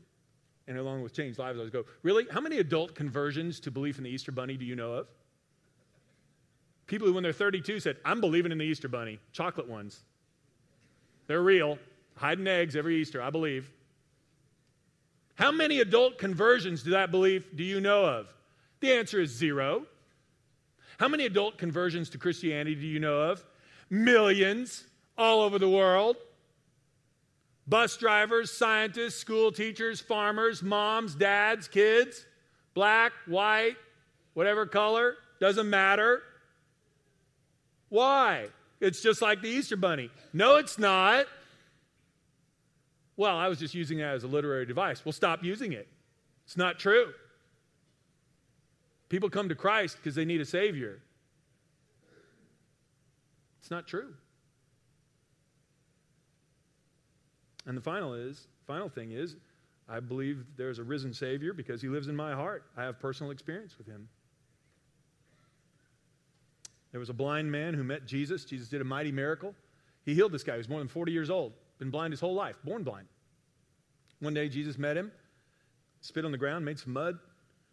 And 0.69 0.77
along 0.77 1.01
with 1.01 1.11
changed 1.11 1.37
lives, 1.37 1.57
I 1.57 1.59
always 1.59 1.73
go, 1.73 1.83
really? 2.01 2.27
How 2.31 2.39
many 2.39 2.59
adult 2.59 2.95
conversions 2.95 3.59
to 3.59 3.71
belief 3.71 3.97
in 3.97 4.05
the 4.05 4.09
Easter 4.09 4.31
Bunny 4.31 4.55
do 4.55 4.63
you 4.63 4.77
know 4.77 4.93
of? 4.93 5.07
People 6.91 7.07
who, 7.07 7.13
when 7.13 7.23
they're 7.23 7.31
32, 7.31 7.79
said, 7.79 7.95
I'm 8.03 8.19
believing 8.19 8.51
in 8.51 8.57
the 8.57 8.65
Easter 8.65 8.89
bunny, 8.89 9.17
chocolate 9.31 9.69
ones. 9.69 10.01
They're 11.25 11.41
real, 11.41 11.79
hiding 12.17 12.47
eggs 12.47 12.75
every 12.75 12.97
Easter, 12.97 13.21
I 13.21 13.29
believe. 13.29 13.71
How 15.35 15.53
many 15.53 15.79
adult 15.79 16.17
conversions 16.17 16.83
to 16.83 16.89
that 16.89 17.09
belief 17.09 17.55
do 17.55 17.63
you 17.63 17.79
know 17.79 18.03
of? 18.03 18.27
The 18.81 18.91
answer 18.91 19.21
is 19.21 19.31
zero. 19.31 19.85
How 20.97 21.07
many 21.07 21.25
adult 21.25 21.57
conversions 21.57 22.09
to 22.09 22.17
Christianity 22.17 22.75
do 22.75 22.85
you 22.85 22.99
know 22.99 23.21
of? 23.21 23.41
Millions 23.89 24.83
all 25.17 25.43
over 25.43 25.57
the 25.57 25.69
world. 25.69 26.17
Bus 27.67 27.95
drivers, 27.95 28.51
scientists, 28.51 29.15
school 29.15 29.53
teachers, 29.53 30.01
farmers, 30.01 30.61
moms, 30.61 31.15
dads, 31.15 31.69
kids, 31.69 32.25
black, 32.73 33.13
white, 33.27 33.77
whatever 34.33 34.65
color, 34.65 35.15
doesn't 35.39 35.69
matter. 35.69 36.21
Why? 37.91 38.47
It's 38.79 39.01
just 39.01 39.21
like 39.21 39.41
the 39.41 39.49
Easter 39.49 39.75
Bunny. 39.75 40.09
No, 40.31 40.55
it's 40.55 40.79
not. 40.79 41.27
Well, 43.17 43.35
I 43.35 43.49
was 43.49 43.59
just 43.59 43.73
using 43.75 43.97
that 43.97 44.15
as 44.15 44.23
a 44.23 44.27
literary 44.27 44.65
device. 44.65 45.03
Well, 45.03 45.11
stop 45.11 45.43
using 45.43 45.73
it. 45.73 45.89
It's 46.45 46.55
not 46.55 46.79
true. 46.79 47.11
People 49.09 49.29
come 49.29 49.49
to 49.49 49.55
Christ 49.55 49.97
because 49.97 50.15
they 50.15 50.23
need 50.23 50.39
a 50.39 50.45
Savior. 50.45 51.01
It's 53.59 53.69
not 53.69 53.87
true. 53.87 54.13
And 57.65 57.75
the 57.75 57.81
final 57.81 58.13
is, 58.13 58.47
final 58.67 58.87
thing 58.87 59.11
is, 59.11 59.35
I 59.89 59.99
believe 59.99 60.45
there's 60.55 60.79
a 60.79 60.83
risen 60.83 61.13
Savior 61.13 61.53
because 61.53 61.81
he 61.81 61.89
lives 61.89 62.07
in 62.07 62.15
my 62.15 62.33
heart. 62.33 62.63
I 62.77 62.83
have 62.83 63.01
personal 63.01 63.31
experience 63.31 63.77
with 63.77 63.85
him. 63.85 64.07
There 66.91 66.99
was 66.99 67.09
a 67.09 67.13
blind 67.13 67.51
man 67.51 67.73
who 67.73 67.83
met 67.83 68.05
Jesus. 68.05 68.45
Jesus 68.45 68.67
did 68.67 68.81
a 68.81 68.83
mighty 68.83 69.11
miracle. 69.11 69.55
He 70.05 70.13
healed 70.13 70.31
this 70.31 70.43
guy. 70.43 70.53
He 70.53 70.57
was 70.57 70.69
more 70.69 70.79
than 70.79 70.87
40 70.87 71.11
years 71.11 71.29
old, 71.29 71.53
been 71.79 71.89
blind 71.89 72.11
his 72.11 72.19
whole 72.19 72.33
life, 72.33 72.55
born 72.63 72.83
blind. 72.83 73.07
One 74.19 74.33
day, 74.33 74.49
Jesus 74.49 74.77
met 74.77 74.97
him, 74.97 75.11
spit 76.01 76.25
on 76.25 76.31
the 76.31 76.37
ground, 76.37 76.65
made 76.65 76.79
some 76.79 76.93
mud, 76.93 77.17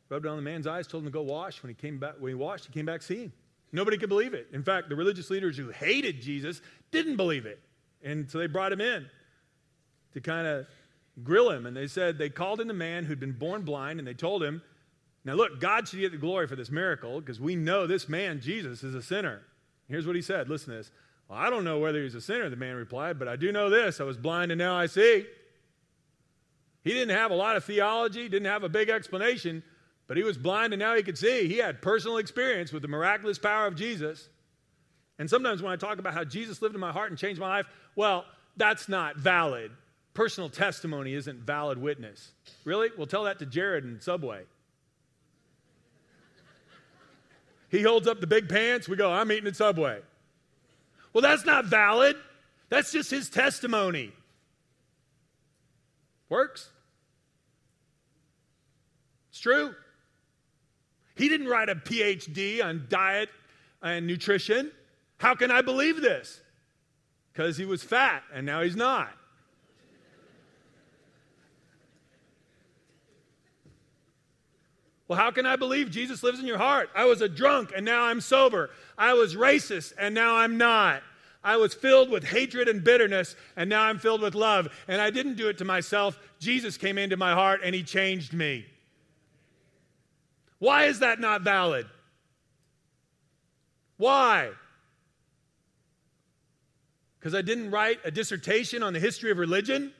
rubbed 0.08 0.24
it 0.24 0.28
on 0.28 0.36
the 0.36 0.42
man's 0.42 0.66
eyes, 0.66 0.86
told 0.86 1.02
him 1.02 1.10
to 1.10 1.12
go 1.12 1.22
wash. 1.22 1.62
When 1.62 1.68
he 1.68 1.74
came 1.74 1.98
back, 1.98 2.14
when 2.18 2.30
he 2.30 2.34
washed, 2.34 2.66
he 2.66 2.72
came 2.72 2.86
back 2.86 3.02
seeing. 3.02 3.32
Nobody 3.72 3.98
could 3.98 4.08
believe 4.08 4.34
it. 4.34 4.48
In 4.52 4.62
fact, 4.62 4.88
the 4.88 4.96
religious 4.96 5.28
leaders 5.30 5.56
who 5.56 5.70
hated 5.70 6.22
Jesus 6.22 6.62
didn't 6.90 7.16
believe 7.16 7.44
it. 7.44 7.60
And 8.02 8.30
so 8.30 8.38
they 8.38 8.46
brought 8.46 8.72
him 8.72 8.80
in 8.80 9.06
to 10.14 10.20
kind 10.20 10.46
of 10.46 10.66
grill 11.22 11.50
him. 11.50 11.66
And 11.66 11.76
they 11.76 11.86
said, 11.86 12.16
they 12.16 12.30
called 12.30 12.60
in 12.60 12.68
the 12.68 12.74
man 12.74 13.04
who'd 13.04 13.20
been 13.20 13.32
born 13.32 13.62
blind, 13.62 13.98
and 13.98 14.08
they 14.08 14.14
told 14.14 14.42
him, 14.42 14.62
now, 15.28 15.34
look, 15.34 15.60
God 15.60 15.86
should 15.86 16.00
get 16.00 16.10
the 16.10 16.16
glory 16.16 16.46
for 16.46 16.56
this 16.56 16.70
miracle 16.70 17.20
because 17.20 17.38
we 17.38 17.54
know 17.54 17.86
this 17.86 18.08
man, 18.08 18.40
Jesus, 18.40 18.82
is 18.82 18.94
a 18.94 19.02
sinner. 19.02 19.42
Here's 19.86 20.06
what 20.06 20.16
he 20.16 20.22
said 20.22 20.48
listen 20.48 20.72
to 20.72 20.78
this. 20.78 20.90
Well, 21.28 21.38
I 21.38 21.50
don't 21.50 21.64
know 21.64 21.78
whether 21.78 22.02
he's 22.02 22.14
a 22.14 22.20
sinner, 22.22 22.48
the 22.48 22.56
man 22.56 22.76
replied, 22.76 23.18
but 23.18 23.28
I 23.28 23.36
do 23.36 23.52
know 23.52 23.68
this 23.68 24.00
I 24.00 24.04
was 24.04 24.16
blind 24.16 24.52
and 24.52 24.58
now 24.58 24.74
I 24.74 24.86
see. 24.86 25.26
He 26.82 26.94
didn't 26.94 27.14
have 27.14 27.30
a 27.30 27.34
lot 27.34 27.56
of 27.56 27.64
theology, 27.64 28.26
didn't 28.30 28.46
have 28.46 28.62
a 28.62 28.70
big 28.70 28.88
explanation, 28.88 29.62
but 30.06 30.16
he 30.16 30.22
was 30.22 30.38
blind 30.38 30.72
and 30.72 30.80
now 30.80 30.96
he 30.96 31.02
could 31.02 31.18
see. 31.18 31.46
He 31.46 31.58
had 31.58 31.82
personal 31.82 32.16
experience 32.16 32.72
with 32.72 32.80
the 32.80 32.88
miraculous 32.88 33.38
power 33.38 33.66
of 33.66 33.76
Jesus. 33.76 34.30
And 35.18 35.28
sometimes 35.28 35.62
when 35.62 35.74
I 35.74 35.76
talk 35.76 35.98
about 35.98 36.14
how 36.14 36.24
Jesus 36.24 36.62
lived 36.62 36.74
in 36.74 36.80
my 36.80 36.90
heart 36.92 37.10
and 37.10 37.18
changed 37.18 37.38
my 37.38 37.48
life, 37.48 37.66
well, 37.96 38.24
that's 38.56 38.88
not 38.88 39.18
valid. 39.18 39.72
Personal 40.14 40.48
testimony 40.48 41.12
isn't 41.12 41.40
valid 41.40 41.76
witness. 41.76 42.30
Really? 42.64 42.88
We'll 42.96 43.06
tell 43.06 43.24
that 43.24 43.38
to 43.40 43.46
Jared 43.46 43.84
in 43.84 44.00
Subway. 44.00 44.44
He 47.68 47.82
holds 47.82 48.08
up 48.08 48.20
the 48.20 48.26
big 48.26 48.48
pants. 48.48 48.88
We 48.88 48.96
go, 48.96 49.12
I'm 49.12 49.30
eating 49.30 49.46
at 49.46 49.56
Subway. 49.56 50.00
Well, 51.12 51.22
that's 51.22 51.44
not 51.44 51.66
valid. 51.66 52.16
That's 52.68 52.92
just 52.92 53.10
his 53.10 53.28
testimony. 53.28 54.12
Works. 56.28 56.70
It's 59.30 59.40
true. 59.40 59.74
He 61.14 61.28
didn't 61.28 61.48
write 61.48 61.68
a 61.68 61.74
PhD 61.74 62.64
on 62.64 62.86
diet 62.88 63.30
and 63.82 64.06
nutrition. 64.06 64.70
How 65.18 65.34
can 65.34 65.50
I 65.50 65.62
believe 65.62 66.00
this? 66.00 66.40
Because 67.32 67.56
he 67.56 67.64
was 67.64 67.82
fat 67.82 68.22
and 68.32 68.46
now 68.46 68.62
he's 68.62 68.76
not. 68.76 69.17
Well, 75.08 75.18
how 75.18 75.30
can 75.30 75.46
I 75.46 75.56
believe 75.56 75.90
Jesus 75.90 76.22
lives 76.22 76.38
in 76.38 76.46
your 76.46 76.58
heart? 76.58 76.90
I 76.94 77.06
was 77.06 77.22
a 77.22 77.28
drunk 77.28 77.72
and 77.74 77.84
now 77.84 78.04
I'm 78.04 78.20
sober. 78.20 78.70
I 78.96 79.14
was 79.14 79.34
racist 79.34 79.94
and 79.98 80.14
now 80.14 80.36
I'm 80.36 80.58
not. 80.58 81.02
I 81.42 81.56
was 81.56 81.72
filled 81.72 82.10
with 82.10 82.24
hatred 82.24 82.68
and 82.68 82.82
bitterness, 82.82 83.36
and 83.56 83.70
now 83.70 83.84
I'm 83.84 83.98
filled 83.98 84.20
with 84.20 84.34
love. 84.34 84.68
And 84.88 85.00
I 85.00 85.10
didn't 85.10 85.36
do 85.36 85.48
it 85.48 85.58
to 85.58 85.64
myself. 85.64 86.18
Jesus 86.40 86.76
came 86.76 86.98
into 86.98 87.16
my 87.16 87.32
heart 87.32 87.60
and 87.64 87.74
he 87.74 87.82
changed 87.82 88.32
me. 88.34 88.66
Why 90.58 90.84
is 90.84 90.98
that 90.98 91.20
not 91.20 91.42
valid? 91.42 91.86
Why? 93.96 94.50
Because 97.18 97.34
I 97.34 97.42
didn't 97.42 97.70
write 97.70 98.00
a 98.04 98.10
dissertation 98.10 98.82
on 98.82 98.92
the 98.92 99.00
history 99.00 99.30
of 99.30 99.38
religion? 99.38 99.92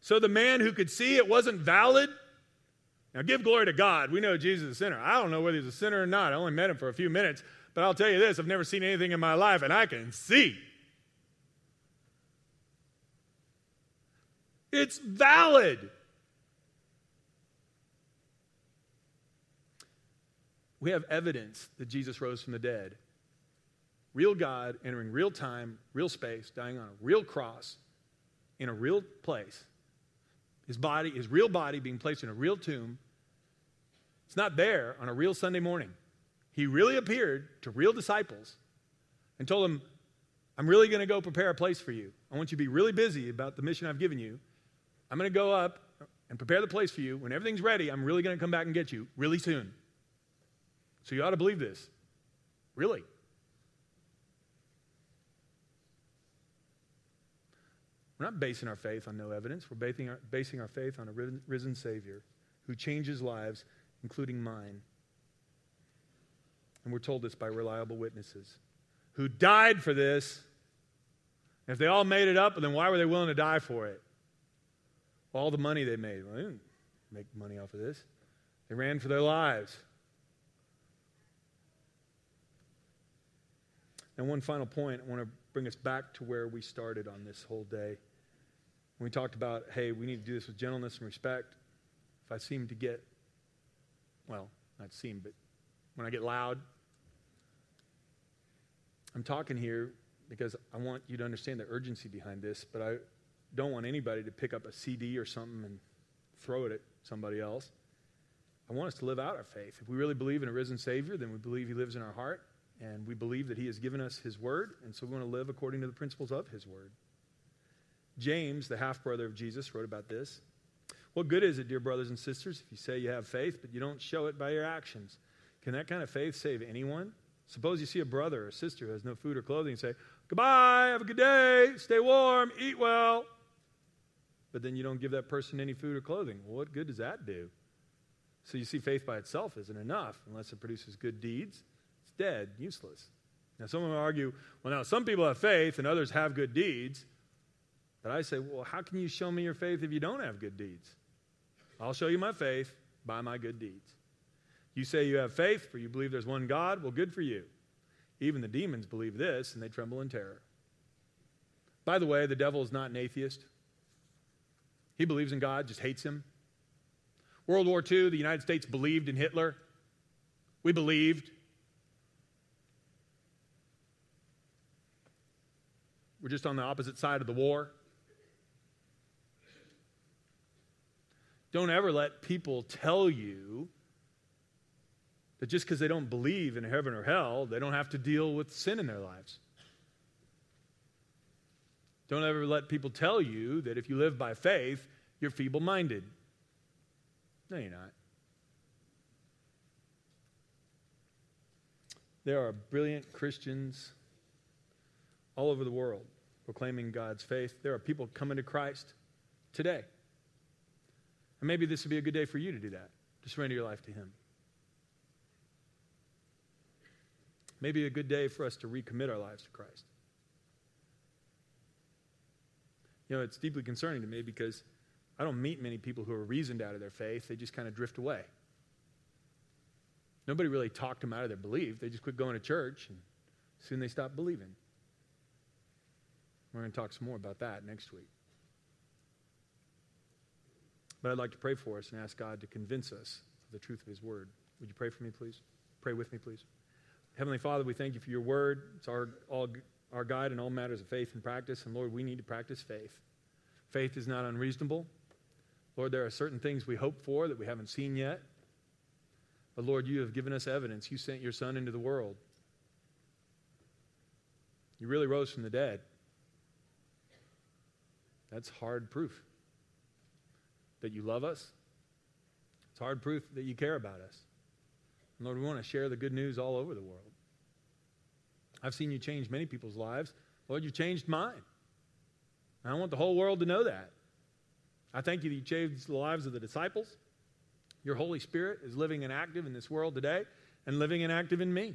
So 0.00 0.18
the 0.18 0.28
man 0.28 0.60
who 0.60 0.72
could 0.72 0.90
see 0.90 1.16
it 1.16 1.28
wasn't 1.28 1.60
valid? 1.60 2.10
Now, 3.14 3.22
give 3.22 3.42
glory 3.42 3.66
to 3.66 3.72
God. 3.72 4.12
We 4.12 4.20
know 4.20 4.36
Jesus 4.36 4.66
is 4.66 4.72
a 4.72 4.74
sinner. 4.74 5.00
I 5.00 5.20
don't 5.20 5.30
know 5.30 5.40
whether 5.40 5.56
he's 5.56 5.66
a 5.66 5.72
sinner 5.72 6.02
or 6.02 6.06
not. 6.06 6.32
I 6.32 6.36
only 6.36 6.52
met 6.52 6.70
him 6.70 6.76
for 6.76 6.88
a 6.88 6.94
few 6.94 7.10
minutes. 7.10 7.42
But 7.74 7.84
I'll 7.84 7.94
tell 7.94 8.10
you 8.10 8.18
this 8.18 8.38
I've 8.38 8.46
never 8.46 8.64
seen 8.64 8.82
anything 8.82 9.12
in 9.12 9.20
my 9.20 9.34
life, 9.34 9.62
and 9.62 9.72
I 9.72 9.86
can 9.86 10.12
see. 10.12 10.56
It's 14.72 14.98
valid. 14.98 15.90
We 20.80 20.92
have 20.92 21.04
evidence 21.10 21.68
that 21.78 21.88
Jesus 21.88 22.20
rose 22.20 22.42
from 22.42 22.52
the 22.52 22.58
dead. 22.58 22.94
Real 24.14 24.34
God 24.34 24.76
entering 24.84 25.12
real 25.12 25.30
time, 25.30 25.78
real 25.92 26.08
space, 26.08 26.50
dying 26.50 26.78
on 26.78 26.84
a 26.84 26.92
real 27.00 27.22
cross 27.22 27.76
in 28.58 28.68
a 28.68 28.72
real 28.72 29.02
place. 29.22 29.64
His 30.70 30.76
body, 30.76 31.10
his 31.10 31.26
real 31.26 31.48
body 31.48 31.80
being 31.80 31.98
placed 31.98 32.22
in 32.22 32.28
a 32.28 32.32
real 32.32 32.56
tomb. 32.56 32.96
It's 34.28 34.36
not 34.36 34.54
there 34.54 34.94
on 35.00 35.08
a 35.08 35.12
real 35.12 35.34
Sunday 35.34 35.58
morning. 35.58 35.90
He 36.52 36.68
really 36.68 36.96
appeared 36.96 37.48
to 37.62 37.72
real 37.72 37.92
disciples 37.92 38.54
and 39.40 39.48
told 39.48 39.64
them, 39.64 39.82
I'm 40.56 40.68
really 40.68 40.86
going 40.86 41.00
to 41.00 41.06
go 41.06 41.20
prepare 41.20 41.50
a 41.50 41.56
place 41.56 41.80
for 41.80 41.90
you. 41.90 42.12
I 42.32 42.36
want 42.36 42.52
you 42.52 42.56
to 42.56 42.62
be 42.62 42.68
really 42.68 42.92
busy 42.92 43.30
about 43.30 43.56
the 43.56 43.62
mission 43.62 43.88
I've 43.88 43.98
given 43.98 44.20
you. 44.20 44.38
I'm 45.10 45.18
going 45.18 45.28
to 45.28 45.34
go 45.34 45.52
up 45.52 45.80
and 46.28 46.38
prepare 46.38 46.60
the 46.60 46.68
place 46.68 46.92
for 46.92 47.00
you. 47.00 47.16
When 47.16 47.32
everything's 47.32 47.62
ready, 47.62 47.88
I'm 47.88 48.04
really 48.04 48.22
going 48.22 48.36
to 48.36 48.40
come 48.40 48.52
back 48.52 48.66
and 48.66 48.72
get 48.72 48.92
you 48.92 49.08
really 49.16 49.40
soon. 49.40 49.72
So 51.02 51.16
you 51.16 51.24
ought 51.24 51.30
to 51.30 51.36
believe 51.36 51.58
this. 51.58 51.88
Really. 52.76 53.02
We're 58.20 58.26
not 58.26 58.38
basing 58.38 58.68
our 58.68 58.76
faith 58.76 59.08
on 59.08 59.16
no 59.16 59.30
evidence. 59.30 59.70
We're 59.70 59.78
basing 59.78 60.10
our, 60.10 60.20
basing 60.30 60.60
our 60.60 60.68
faith 60.68 61.00
on 61.00 61.08
a 61.08 61.12
risen, 61.46 61.74
Savior 61.74 62.22
who 62.66 62.76
changes 62.76 63.22
lives, 63.22 63.64
including 64.02 64.42
mine. 64.42 64.82
And 66.84 66.92
we're 66.92 66.98
told 66.98 67.22
this 67.22 67.34
by 67.34 67.46
reliable 67.46 67.96
witnesses 67.96 68.58
who 69.12 69.26
died 69.26 69.82
for 69.82 69.94
this. 69.94 70.42
If 71.66 71.78
they 71.78 71.86
all 71.86 72.04
made 72.04 72.28
it 72.28 72.36
up, 72.36 72.60
then 72.60 72.74
why 72.74 72.90
were 72.90 72.98
they 72.98 73.06
willing 73.06 73.28
to 73.28 73.34
die 73.34 73.58
for 73.58 73.86
it? 73.86 74.02
All 75.32 75.50
the 75.50 75.58
money 75.58 75.84
they 75.84 75.96
made. 75.96 76.22
Well, 76.22 76.34
they 76.34 76.42
didn't 76.42 76.60
make 77.10 77.26
money 77.34 77.58
off 77.58 77.72
of 77.72 77.80
this. 77.80 78.04
They 78.68 78.74
ran 78.74 79.00
for 79.00 79.08
their 79.08 79.22
lives. 79.22 79.74
And 84.18 84.28
one 84.28 84.42
final 84.42 84.66
point, 84.66 85.00
I 85.06 85.08
want 85.08 85.22
to 85.22 85.28
bring 85.54 85.66
us 85.66 85.74
back 85.74 86.12
to 86.14 86.24
where 86.24 86.48
we 86.48 86.60
started 86.60 87.08
on 87.08 87.24
this 87.24 87.46
whole 87.48 87.64
day. 87.64 87.96
When 89.00 89.06
we 89.06 89.10
talked 89.10 89.34
about, 89.34 89.62
hey, 89.74 89.92
we 89.92 90.04
need 90.04 90.26
to 90.26 90.30
do 90.30 90.34
this 90.34 90.46
with 90.46 90.58
gentleness 90.58 90.98
and 90.98 91.06
respect. 91.06 91.54
If 92.26 92.32
I 92.32 92.36
seem 92.36 92.68
to 92.68 92.74
get, 92.74 93.02
well, 94.28 94.48
not 94.78 94.92
seem, 94.92 95.20
but 95.24 95.32
when 95.94 96.06
I 96.06 96.10
get 96.10 96.20
loud. 96.20 96.58
I'm 99.14 99.22
talking 99.22 99.56
here 99.56 99.94
because 100.28 100.54
I 100.74 100.76
want 100.76 101.02
you 101.06 101.16
to 101.16 101.24
understand 101.24 101.60
the 101.60 101.66
urgency 101.70 102.10
behind 102.10 102.42
this, 102.42 102.66
but 102.70 102.82
I 102.82 102.96
don't 103.54 103.72
want 103.72 103.86
anybody 103.86 104.22
to 104.22 104.30
pick 104.30 104.52
up 104.52 104.66
a 104.66 104.72
CD 104.72 105.16
or 105.16 105.24
something 105.24 105.64
and 105.64 105.78
throw 106.42 106.66
it 106.66 106.72
at 106.72 106.80
somebody 107.02 107.40
else. 107.40 107.70
I 108.68 108.74
want 108.74 108.88
us 108.88 108.98
to 108.98 109.06
live 109.06 109.18
out 109.18 109.34
our 109.34 109.46
faith. 109.54 109.76
If 109.80 109.88
we 109.88 109.96
really 109.96 110.12
believe 110.12 110.42
in 110.42 110.48
a 110.50 110.52
risen 110.52 110.76
Savior, 110.76 111.16
then 111.16 111.32
we 111.32 111.38
believe 111.38 111.68
He 111.68 111.74
lives 111.74 111.96
in 111.96 112.02
our 112.02 112.12
heart, 112.12 112.42
and 112.82 113.06
we 113.06 113.14
believe 113.14 113.48
that 113.48 113.56
He 113.56 113.64
has 113.64 113.78
given 113.78 114.02
us 114.02 114.18
His 114.18 114.38
Word, 114.38 114.74
and 114.84 114.94
so 114.94 115.06
we 115.06 115.12
want 115.14 115.24
to 115.24 115.30
live 115.30 115.48
according 115.48 115.80
to 115.80 115.86
the 115.86 115.94
principles 115.94 116.30
of 116.30 116.48
His 116.48 116.66
Word. 116.66 116.90
James, 118.20 118.68
the 118.68 118.76
half 118.76 119.02
brother 119.02 119.26
of 119.26 119.34
Jesus, 119.34 119.74
wrote 119.74 119.84
about 119.84 120.08
this. 120.08 120.42
What 121.14 121.26
good 121.26 121.42
is 121.42 121.58
it, 121.58 121.66
dear 121.66 121.80
brothers 121.80 122.10
and 122.10 122.18
sisters, 122.18 122.62
if 122.64 122.70
you 122.70 122.76
say 122.76 122.98
you 122.98 123.10
have 123.10 123.26
faith, 123.26 123.58
but 123.60 123.74
you 123.74 123.80
don't 123.80 124.00
show 124.00 124.26
it 124.26 124.38
by 124.38 124.50
your 124.50 124.64
actions? 124.64 125.18
Can 125.62 125.72
that 125.72 125.88
kind 125.88 126.02
of 126.02 126.10
faith 126.10 126.36
save 126.36 126.62
anyone? 126.62 127.10
Suppose 127.48 127.80
you 127.80 127.86
see 127.86 127.98
a 127.98 128.04
brother 128.04 128.46
or 128.46 128.50
sister 128.52 128.86
who 128.86 128.92
has 128.92 129.04
no 129.04 129.16
food 129.16 129.36
or 129.36 129.42
clothing 129.42 129.72
and 129.72 129.78
say, 129.78 129.94
Goodbye, 130.28 130.90
have 130.92 131.00
a 131.00 131.04
good 131.04 131.16
day, 131.16 131.72
stay 131.76 131.98
warm, 131.98 132.52
eat 132.60 132.78
well. 132.78 133.24
But 134.52 134.62
then 134.62 134.76
you 134.76 134.84
don't 134.84 135.00
give 135.00 135.10
that 135.10 135.28
person 135.28 135.58
any 135.58 135.72
food 135.72 135.96
or 135.96 136.00
clothing. 136.00 136.38
What 136.46 136.72
good 136.72 136.86
does 136.86 136.98
that 136.98 137.26
do? 137.26 137.50
So 138.44 138.56
you 138.56 138.64
see, 138.64 138.78
faith 138.78 139.04
by 139.04 139.16
itself 139.16 139.56
isn't 139.56 139.76
enough 139.76 140.20
unless 140.28 140.52
it 140.52 140.60
produces 140.60 140.94
good 140.94 141.20
deeds. 141.20 141.64
It's 142.02 142.12
dead, 142.12 142.50
useless. 142.58 143.10
Now, 143.58 143.66
someone 143.66 143.90
will 143.90 143.98
argue, 143.98 144.32
well, 144.62 144.72
now 144.72 144.82
some 144.82 145.04
people 145.04 145.26
have 145.26 145.38
faith 145.38 145.78
and 145.78 145.86
others 145.86 146.12
have 146.12 146.34
good 146.34 146.54
deeds. 146.54 147.04
But 148.02 148.12
I 148.12 148.22
say, 148.22 148.38
well, 148.38 148.64
how 148.64 148.82
can 148.82 148.98
you 148.98 149.08
show 149.08 149.30
me 149.30 149.42
your 149.42 149.54
faith 149.54 149.82
if 149.82 149.92
you 149.92 150.00
don't 150.00 150.20
have 150.20 150.40
good 150.40 150.56
deeds? 150.56 150.94
I'll 151.80 151.92
show 151.92 152.08
you 152.08 152.18
my 152.18 152.32
faith 152.32 152.72
by 153.06 153.20
my 153.20 153.38
good 153.38 153.58
deeds. 153.58 153.94
You 154.74 154.84
say 154.84 155.04
you 155.04 155.16
have 155.16 155.34
faith, 155.34 155.70
for 155.70 155.78
you 155.78 155.88
believe 155.88 156.12
there's 156.12 156.26
one 156.26 156.46
God. 156.46 156.82
Well, 156.82 156.92
good 156.92 157.12
for 157.12 157.22
you. 157.22 157.44
Even 158.20 158.40
the 158.40 158.48
demons 158.48 158.86
believe 158.86 159.16
this, 159.16 159.54
and 159.54 159.62
they 159.62 159.68
tremble 159.68 160.00
in 160.00 160.08
terror. 160.08 160.42
By 161.84 161.98
the 161.98 162.06
way, 162.06 162.26
the 162.26 162.36
devil 162.36 162.62
is 162.62 162.70
not 162.70 162.90
an 162.90 162.96
atheist. 162.96 163.44
He 164.98 165.04
believes 165.06 165.32
in 165.32 165.38
God, 165.38 165.66
just 165.66 165.80
hates 165.80 166.02
him. 166.02 166.24
World 167.46 167.66
War 167.66 167.82
II, 167.82 168.10
the 168.10 168.16
United 168.16 168.42
States 168.42 168.66
believed 168.66 169.08
in 169.08 169.16
Hitler. 169.16 169.56
We 170.62 170.72
believed. 170.72 171.30
We're 176.22 176.28
just 176.28 176.46
on 176.46 176.56
the 176.56 176.62
opposite 176.62 176.98
side 176.98 177.22
of 177.22 177.26
the 177.26 177.32
war. 177.32 177.70
Don't 181.52 181.70
ever 181.70 181.90
let 181.90 182.22
people 182.22 182.62
tell 182.62 183.10
you 183.10 183.68
that 185.40 185.46
just 185.46 185.64
because 185.64 185.80
they 185.80 185.88
don't 185.88 186.08
believe 186.08 186.56
in 186.56 186.64
heaven 186.64 186.94
or 186.94 187.02
hell, 187.02 187.46
they 187.46 187.58
don't 187.58 187.72
have 187.72 187.88
to 187.90 187.98
deal 187.98 188.34
with 188.34 188.52
sin 188.52 188.78
in 188.78 188.86
their 188.86 189.00
lives. 189.00 189.38
Don't 192.08 192.24
ever 192.24 192.46
let 192.46 192.68
people 192.68 192.90
tell 192.90 193.20
you 193.20 193.62
that 193.62 193.78
if 193.78 193.88
you 193.88 193.96
live 193.96 194.18
by 194.18 194.34
faith, 194.34 194.86
you're 195.20 195.30
feeble 195.30 195.60
minded. 195.60 196.04
No, 197.48 197.56
you're 197.56 197.70
not. 197.70 197.90
There 202.24 202.46
are 202.46 202.52
brilliant 202.52 203.12
Christians 203.12 203.92
all 205.36 205.50
over 205.50 205.64
the 205.64 205.70
world 205.70 206.04
proclaiming 206.44 206.90
God's 206.90 207.22
faith. 207.22 207.54
There 207.62 207.72
are 207.72 207.78
people 207.78 208.08
coming 208.12 208.36
to 208.36 208.42
Christ 208.42 208.92
today. 209.52 209.82
And 211.40 211.48
maybe 211.48 211.66
this 211.66 211.84
would 211.84 211.90
be 211.90 211.98
a 211.98 212.02
good 212.02 212.14
day 212.14 212.24
for 212.24 212.38
you 212.38 212.52
to 212.52 212.58
do 212.58 212.70
that, 212.70 212.90
to 213.22 213.28
surrender 213.28 213.54
your 213.54 213.64
life 213.64 213.82
to 213.82 213.90
Him. 213.90 214.12
Maybe 217.60 217.86
a 217.86 217.90
good 217.90 218.08
day 218.08 218.28
for 218.28 218.46
us 218.46 218.56
to 218.58 218.68
recommit 218.68 219.10
our 219.10 219.18
lives 219.18 219.42
to 219.42 219.50
Christ. 219.50 219.84
You 223.08 223.16
know, 223.16 223.22
it's 223.22 223.36
deeply 223.36 223.62
concerning 223.62 224.00
to 224.02 224.08
me 224.08 224.22
because 224.22 224.62
I 225.18 225.24
don't 225.24 225.40
meet 225.40 225.60
many 225.60 225.76
people 225.76 226.04
who 226.04 226.12
are 226.12 226.24
reasoned 226.24 226.62
out 226.62 226.74
of 226.74 226.80
their 226.80 226.90
faith. 226.90 227.28
They 227.28 227.36
just 227.36 227.52
kind 227.52 227.68
of 227.68 227.74
drift 227.74 227.98
away. 227.98 228.20
Nobody 230.26 230.48
really 230.48 230.68
talked 230.68 231.00
them 231.00 231.12
out 231.12 231.24
of 231.24 231.28
their 231.28 231.36
belief. 231.36 231.80
They 231.80 231.88
just 231.88 232.02
quit 232.02 232.16
going 232.16 232.34
to 232.34 232.40
church, 232.40 232.86
and 232.88 232.98
soon 233.58 233.80
they 233.80 233.88
stopped 233.88 234.14
believing. 234.16 234.54
We're 236.52 236.60
going 236.60 236.72
to 236.72 236.76
talk 236.76 236.92
some 236.92 237.06
more 237.06 237.16
about 237.16 237.40
that 237.40 237.64
next 237.66 237.92
week. 237.92 238.08
But 241.02 241.12
I'd 241.12 241.18
like 241.18 241.30
to 241.30 241.38
pray 241.38 241.54
for 241.54 241.78
us 241.78 241.90
and 241.92 242.00
ask 242.00 242.16
God 242.16 242.40
to 242.40 242.46
convince 242.46 242.92
us 242.92 243.22
of 243.46 243.52
the 243.52 243.58
truth 243.58 243.80
of 243.80 243.86
His 243.86 244.02
Word. 244.02 244.28
Would 244.60 244.68
you 244.68 244.74
pray 244.74 244.90
for 244.90 245.02
me, 245.02 245.10
please? 245.10 245.40
Pray 245.80 245.94
with 245.94 246.12
me, 246.12 246.18
please. 246.18 246.44
Heavenly 247.14 247.38
Father, 247.38 247.64
we 247.64 247.74
thank 247.74 247.94
you 247.94 248.00
for 248.00 248.10
your 248.10 248.20
Word. 248.20 248.62
It's 248.76 248.88
our, 248.88 249.10
all, 249.28 249.48
our 249.92 250.04
guide 250.04 250.32
in 250.32 250.38
all 250.38 250.50
matters 250.50 250.80
of 250.80 250.88
faith 250.88 251.10
and 251.14 251.22
practice. 251.22 251.64
And 251.64 251.74
Lord, 251.74 251.92
we 251.92 252.02
need 252.02 252.18
to 252.18 252.24
practice 252.24 252.60
faith. 252.60 252.92
Faith 253.70 253.96
is 253.96 254.06
not 254.06 254.24
unreasonable. 254.24 254.86
Lord, 255.76 255.92
there 255.92 256.04
are 256.04 256.10
certain 256.10 256.38
things 256.38 256.66
we 256.66 256.76
hope 256.76 257.02
for 257.02 257.28
that 257.28 257.38
we 257.38 257.46
haven't 257.46 257.68
seen 257.68 257.96
yet. 257.96 258.20
But 259.56 259.64
Lord, 259.64 259.86
you 259.86 260.00
have 260.00 260.12
given 260.12 260.32
us 260.32 260.46
evidence. 260.46 260.90
You 260.90 260.98
sent 260.98 261.22
your 261.22 261.32
Son 261.32 261.56
into 261.56 261.70
the 261.70 261.78
world. 261.78 262.16
You 264.78 264.86
really 264.86 265.06
rose 265.06 265.30
from 265.30 265.42
the 265.42 265.50
dead. 265.50 265.80
That's 268.30 268.48
hard 268.48 268.90
proof 268.90 269.22
that 270.80 270.92
you 270.92 271.02
love 271.02 271.24
us. 271.24 271.48
It's 272.72 272.78
hard 272.78 273.02
proof 273.02 273.22
that 273.34 273.44
you 273.44 273.54
care 273.54 273.74
about 273.74 274.00
us. 274.00 274.18
And 275.18 275.26
Lord, 275.26 275.38
we 275.38 275.46
want 275.46 275.58
to 275.58 275.62
share 275.62 275.88
the 275.88 275.96
good 275.96 276.12
news 276.12 276.38
all 276.38 276.56
over 276.56 276.74
the 276.74 276.82
world. 276.82 277.10
I've 278.62 278.74
seen 278.74 278.90
you 278.90 278.98
change 278.98 279.30
many 279.30 279.46
people's 279.46 279.76
lives. 279.76 280.12
Lord, 280.48 280.64
you 280.64 280.70
changed 280.70 281.08
mine. 281.08 281.42
I 282.64 282.74
want 282.74 282.90
the 282.90 282.96
whole 282.96 283.16
world 283.16 283.40
to 283.40 283.46
know 283.46 283.64
that. 283.64 283.90
I 284.92 285.00
thank 285.00 285.22
you 285.24 285.30
that 285.30 285.36
you 285.36 285.42
changed 285.42 285.88
the 285.88 285.96
lives 285.96 286.26
of 286.26 286.32
the 286.32 286.40
disciples. 286.40 286.96
Your 287.84 287.94
Holy 287.94 288.18
Spirit 288.18 288.58
is 288.64 288.76
living 288.76 289.04
and 289.04 289.12
active 289.12 289.46
in 289.46 289.52
this 289.52 289.70
world 289.70 289.94
today 289.94 290.24
and 290.66 290.78
living 290.78 291.02
and 291.02 291.12
active 291.12 291.40
in 291.40 291.52
me. 291.52 291.74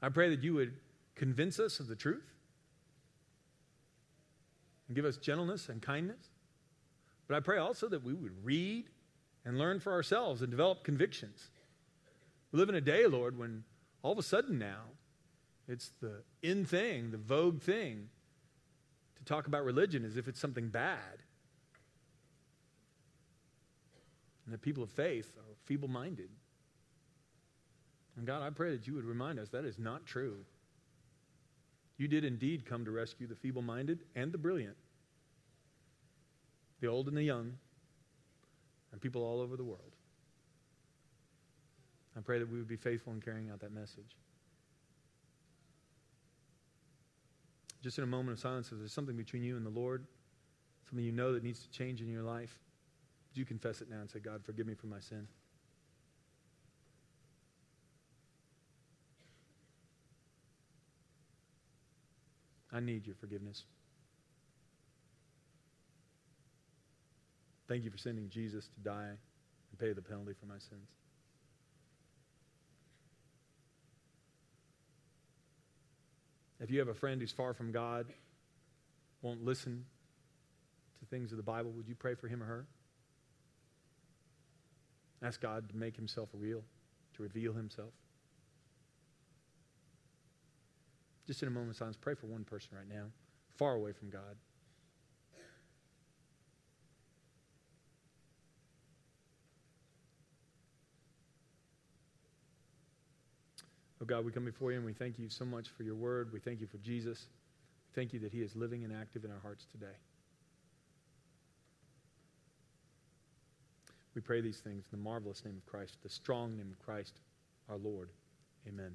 I 0.00 0.08
pray 0.08 0.30
that 0.30 0.42
you 0.42 0.54
would 0.54 0.72
convince 1.14 1.60
us 1.60 1.80
of 1.80 1.88
the 1.88 1.96
truth 1.96 2.24
and 4.88 4.96
give 4.96 5.04
us 5.04 5.18
gentleness 5.18 5.68
and 5.68 5.82
kindness. 5.82 6.29
But 7.30 7.36
I 7.36 7.40
pray 7.40 7.58
also 7.58 7.88
that 7.90 8.02
we 8.02 8.12
would 8.12 8.44
read 8.44 8.86
and 9.44 9.56
learn 9.56 9.78
for 9.78 9.92
ourselves 9.92 10.42
and 10.42 10.50
develop 10.50 10.82
convictions. 10.82 11.50
We 12.50 12.58
live 12.58 12.68
in 12.68 12.74
a 12.74 12.80
day, 12.80 13.06
Lord, 13.06 13.38
when 13.38 13.62
all 14.02 14.10
of 14.10 14.18
a 14.18 14.22
sudden 14.24 14.58
now 14.58 14.80
it's 15.68 15.92
the 16.00 16.24
in 16.42 16.64
thing, 16.64 17.12
the 17.12 17.18
vogue 17.18 17.62
thing 17.62 18.08
to 19.14 19.24
talk 19.24 19.46
about 19.46 19.64
religion 19.64 20.04
as 20.04 20.16
if 20.16 20.26
it's 20.26 20.40
something 20.40 20.70
bad. 20.70 21.22
And 24.44 24.52
the 24.52 24.58
people 24.58 24.82
of 24.82 24.90
faith 24.90 25.32
are 25.38 25.54
feeble 25.66 25.86
minded. 25.86 26.30
And 28.16 28.26
God, 28.26 28.42
I 28.42 28.50
pray 28.50 28.72
that 28.72 28.88
you 28.88 28.94
would 28.94 29.04
remind 29.04 29.38
us 29.38 29.50
that 29.50 29.64
is 29.64 29.78
not 29.78 30.04
true. 30.04 30.38
You 31.96 32.08
did 32.08 32.24
indeed 32.24 32.66
come 32.66 32.84
to 32.86 32.90
rescue 32.90 33.28
the 33.28 33.36
feeble 33.36 33.62
minded 33.62 34.00
and 34.16 34.32
the 34.32 34.38
brilliant, 34.38 34.76
the 36.80 36.86
old 36.86 37.08
and 37.08 37.16
the 37.16 37.22
young, 37.22 37.52
and 38.92 39.00
people 39.00 39.22
all 39.22 39.40
over 39.40 39.56
the 39.56 39.64
world. 39.64 39.92
I 42.16 42.20
pray 42.20 42.38
that 42.38 42.50
we 42.50 42.58
would 42.58 42.68
be 42.68 42.76
faithful 42.76 43.12
in 43.12 43.20
carrying 43.20 43.50
out 43.50 43.60
that 43.60 43.72
message. 43.72 44.16
Just 47.82 47.98
in 47.98 48.04
a 48.04 48.06
moment 48.06 48.36
of 48.36 48.40
silence, 48.40 48.70
if 48.72 48.78
there's 48.78 48.92
something 48.92 49.16
between 49.16 49.42
you 49.42 49.56
and 49.56 49.64
the 49.64 49.70
Lord, 49.70 50.04
something 50.88 51.04
you 51.04 51.12
know 51.12 51.32
that 51.32 51.42
needs 51.42 51.60
to 51.60 51.70
change 51.70 52.00
in 52.00 52.08
your 52.08 52.22
life, 52.22 52.58
would 53.30 53.38
you 53.38 53.44
confess 53.44 53.80
it 53.80 53.88
now 53.88 54.00
and 54.00 54.10
say, 54.10 54.18
God, 54.18 54.44
forgive 54.44 54.66
me 54.66 54.74
for 54.74 54.86
my 54.86 55.00
sin? 55.00 55.26
I 62.72 62.80
need 62.80 63.06
your 63.06 63.16
forgiveness. 63.16 63.64
Thank 67.70 67.84
you 67.84 67.90
for 67.92 67.98
sending 67.98 68.28
Jesus 68.28 68.66
to 68.66 68.80
die 68.80 69.10
and 69.10 69.78
pay 69.78 69.92
the 69.92 70.02
penalty 70.02 70.32
for 70.32 70.46
my 70.46 70.58
sins. 70.58 70.90
If 76.58 76.68
you 76.68 76.80
have 76.80 76.88
a 76.88 76.94
friend 76.94 77.20
who's 77.20 77.30
far 77.30 77.54
from 77.54 77.70
God, 77.70 78.06
won't 79.22 79.44
listen 79.44 79.84
to 80.98 81.06
things 81.06 81.30
of 81.30 81.36
the 81.36 81.44
Bible, 81.44 81.70
would 81.70 81.86
you 81.86 81.94
pray 81.94 82.16
for 82.16 82.26
him 82.26 82.42
or 82.42 82.46
her? 82.46 82.66
Ask 85.22 85.40
God 85.40 85.68
to 85.68 85.76
make 85.76 85.94
himself 85.94 86.28
real, 86.34 86.64
to 87.14 87.22
reveal 87.22 87.52
himself. 87.52 87.92
Just 91.28 91.40
in 91.42 91.46
a 91.46 91.52
moment 91.52 91.76
silence, 91.76 91.96
pray 91.96 92.14
for 92.16 92.26
one 92.26 92.42
person 92.42 92.70
right 92.76 92.88
now, 92.88 93.04
far 93.56 93.74
away 93.74 93.92
from 93.92 94.10
God. 94.10 94.34
Oh 104.02 104.06
God, 104.06 104.24
we 104.24 104.32
come 104.32 104.44
before 104.44 104.72
you 104.72 104.78
and 104.78 104.86
we 104.86 104.94
thank 104.94 105.18
you 105.18 105.28
so 105.28 105.44
much 105.44 105.68
for 105.68 105.82
your 105.82 105.94
word. 105.94 106.32
We 106.32 106.40
thank 106.40 106.60
you 106.60 106.66
for 106.66 106.78
Jesus. 106.78 107.26
Thank 107.94 108.12
you 108.12 108.20
that 108.20 108.32
he 108.32 108.40
is 108.40 108.56
living 108.56 108.84
and 108.84 108.92
active 108.92 109.24
in 109.24 109.30
our 109.30 109.40
hearts 109.40 109.66
today. 109.70 109.96
We 114.14 114.20
pray 114.20 114.40
these 114.40 114.58
things 114.58 114.84
in 114.90 114.98
the 114.98 115.04
marvelous 115.04 115.44
name 115.44 115.56
of 115.56 115.66
Christ, 115.66 115.98
the 116.02 116.08
strong 116.08 116.56
name 116.56 116.72
of 116.72 116.84
Christ, 116.84 117.20
our 117.68 117.76
Lord. 117.76 118.08
Amen. 118.66 118.92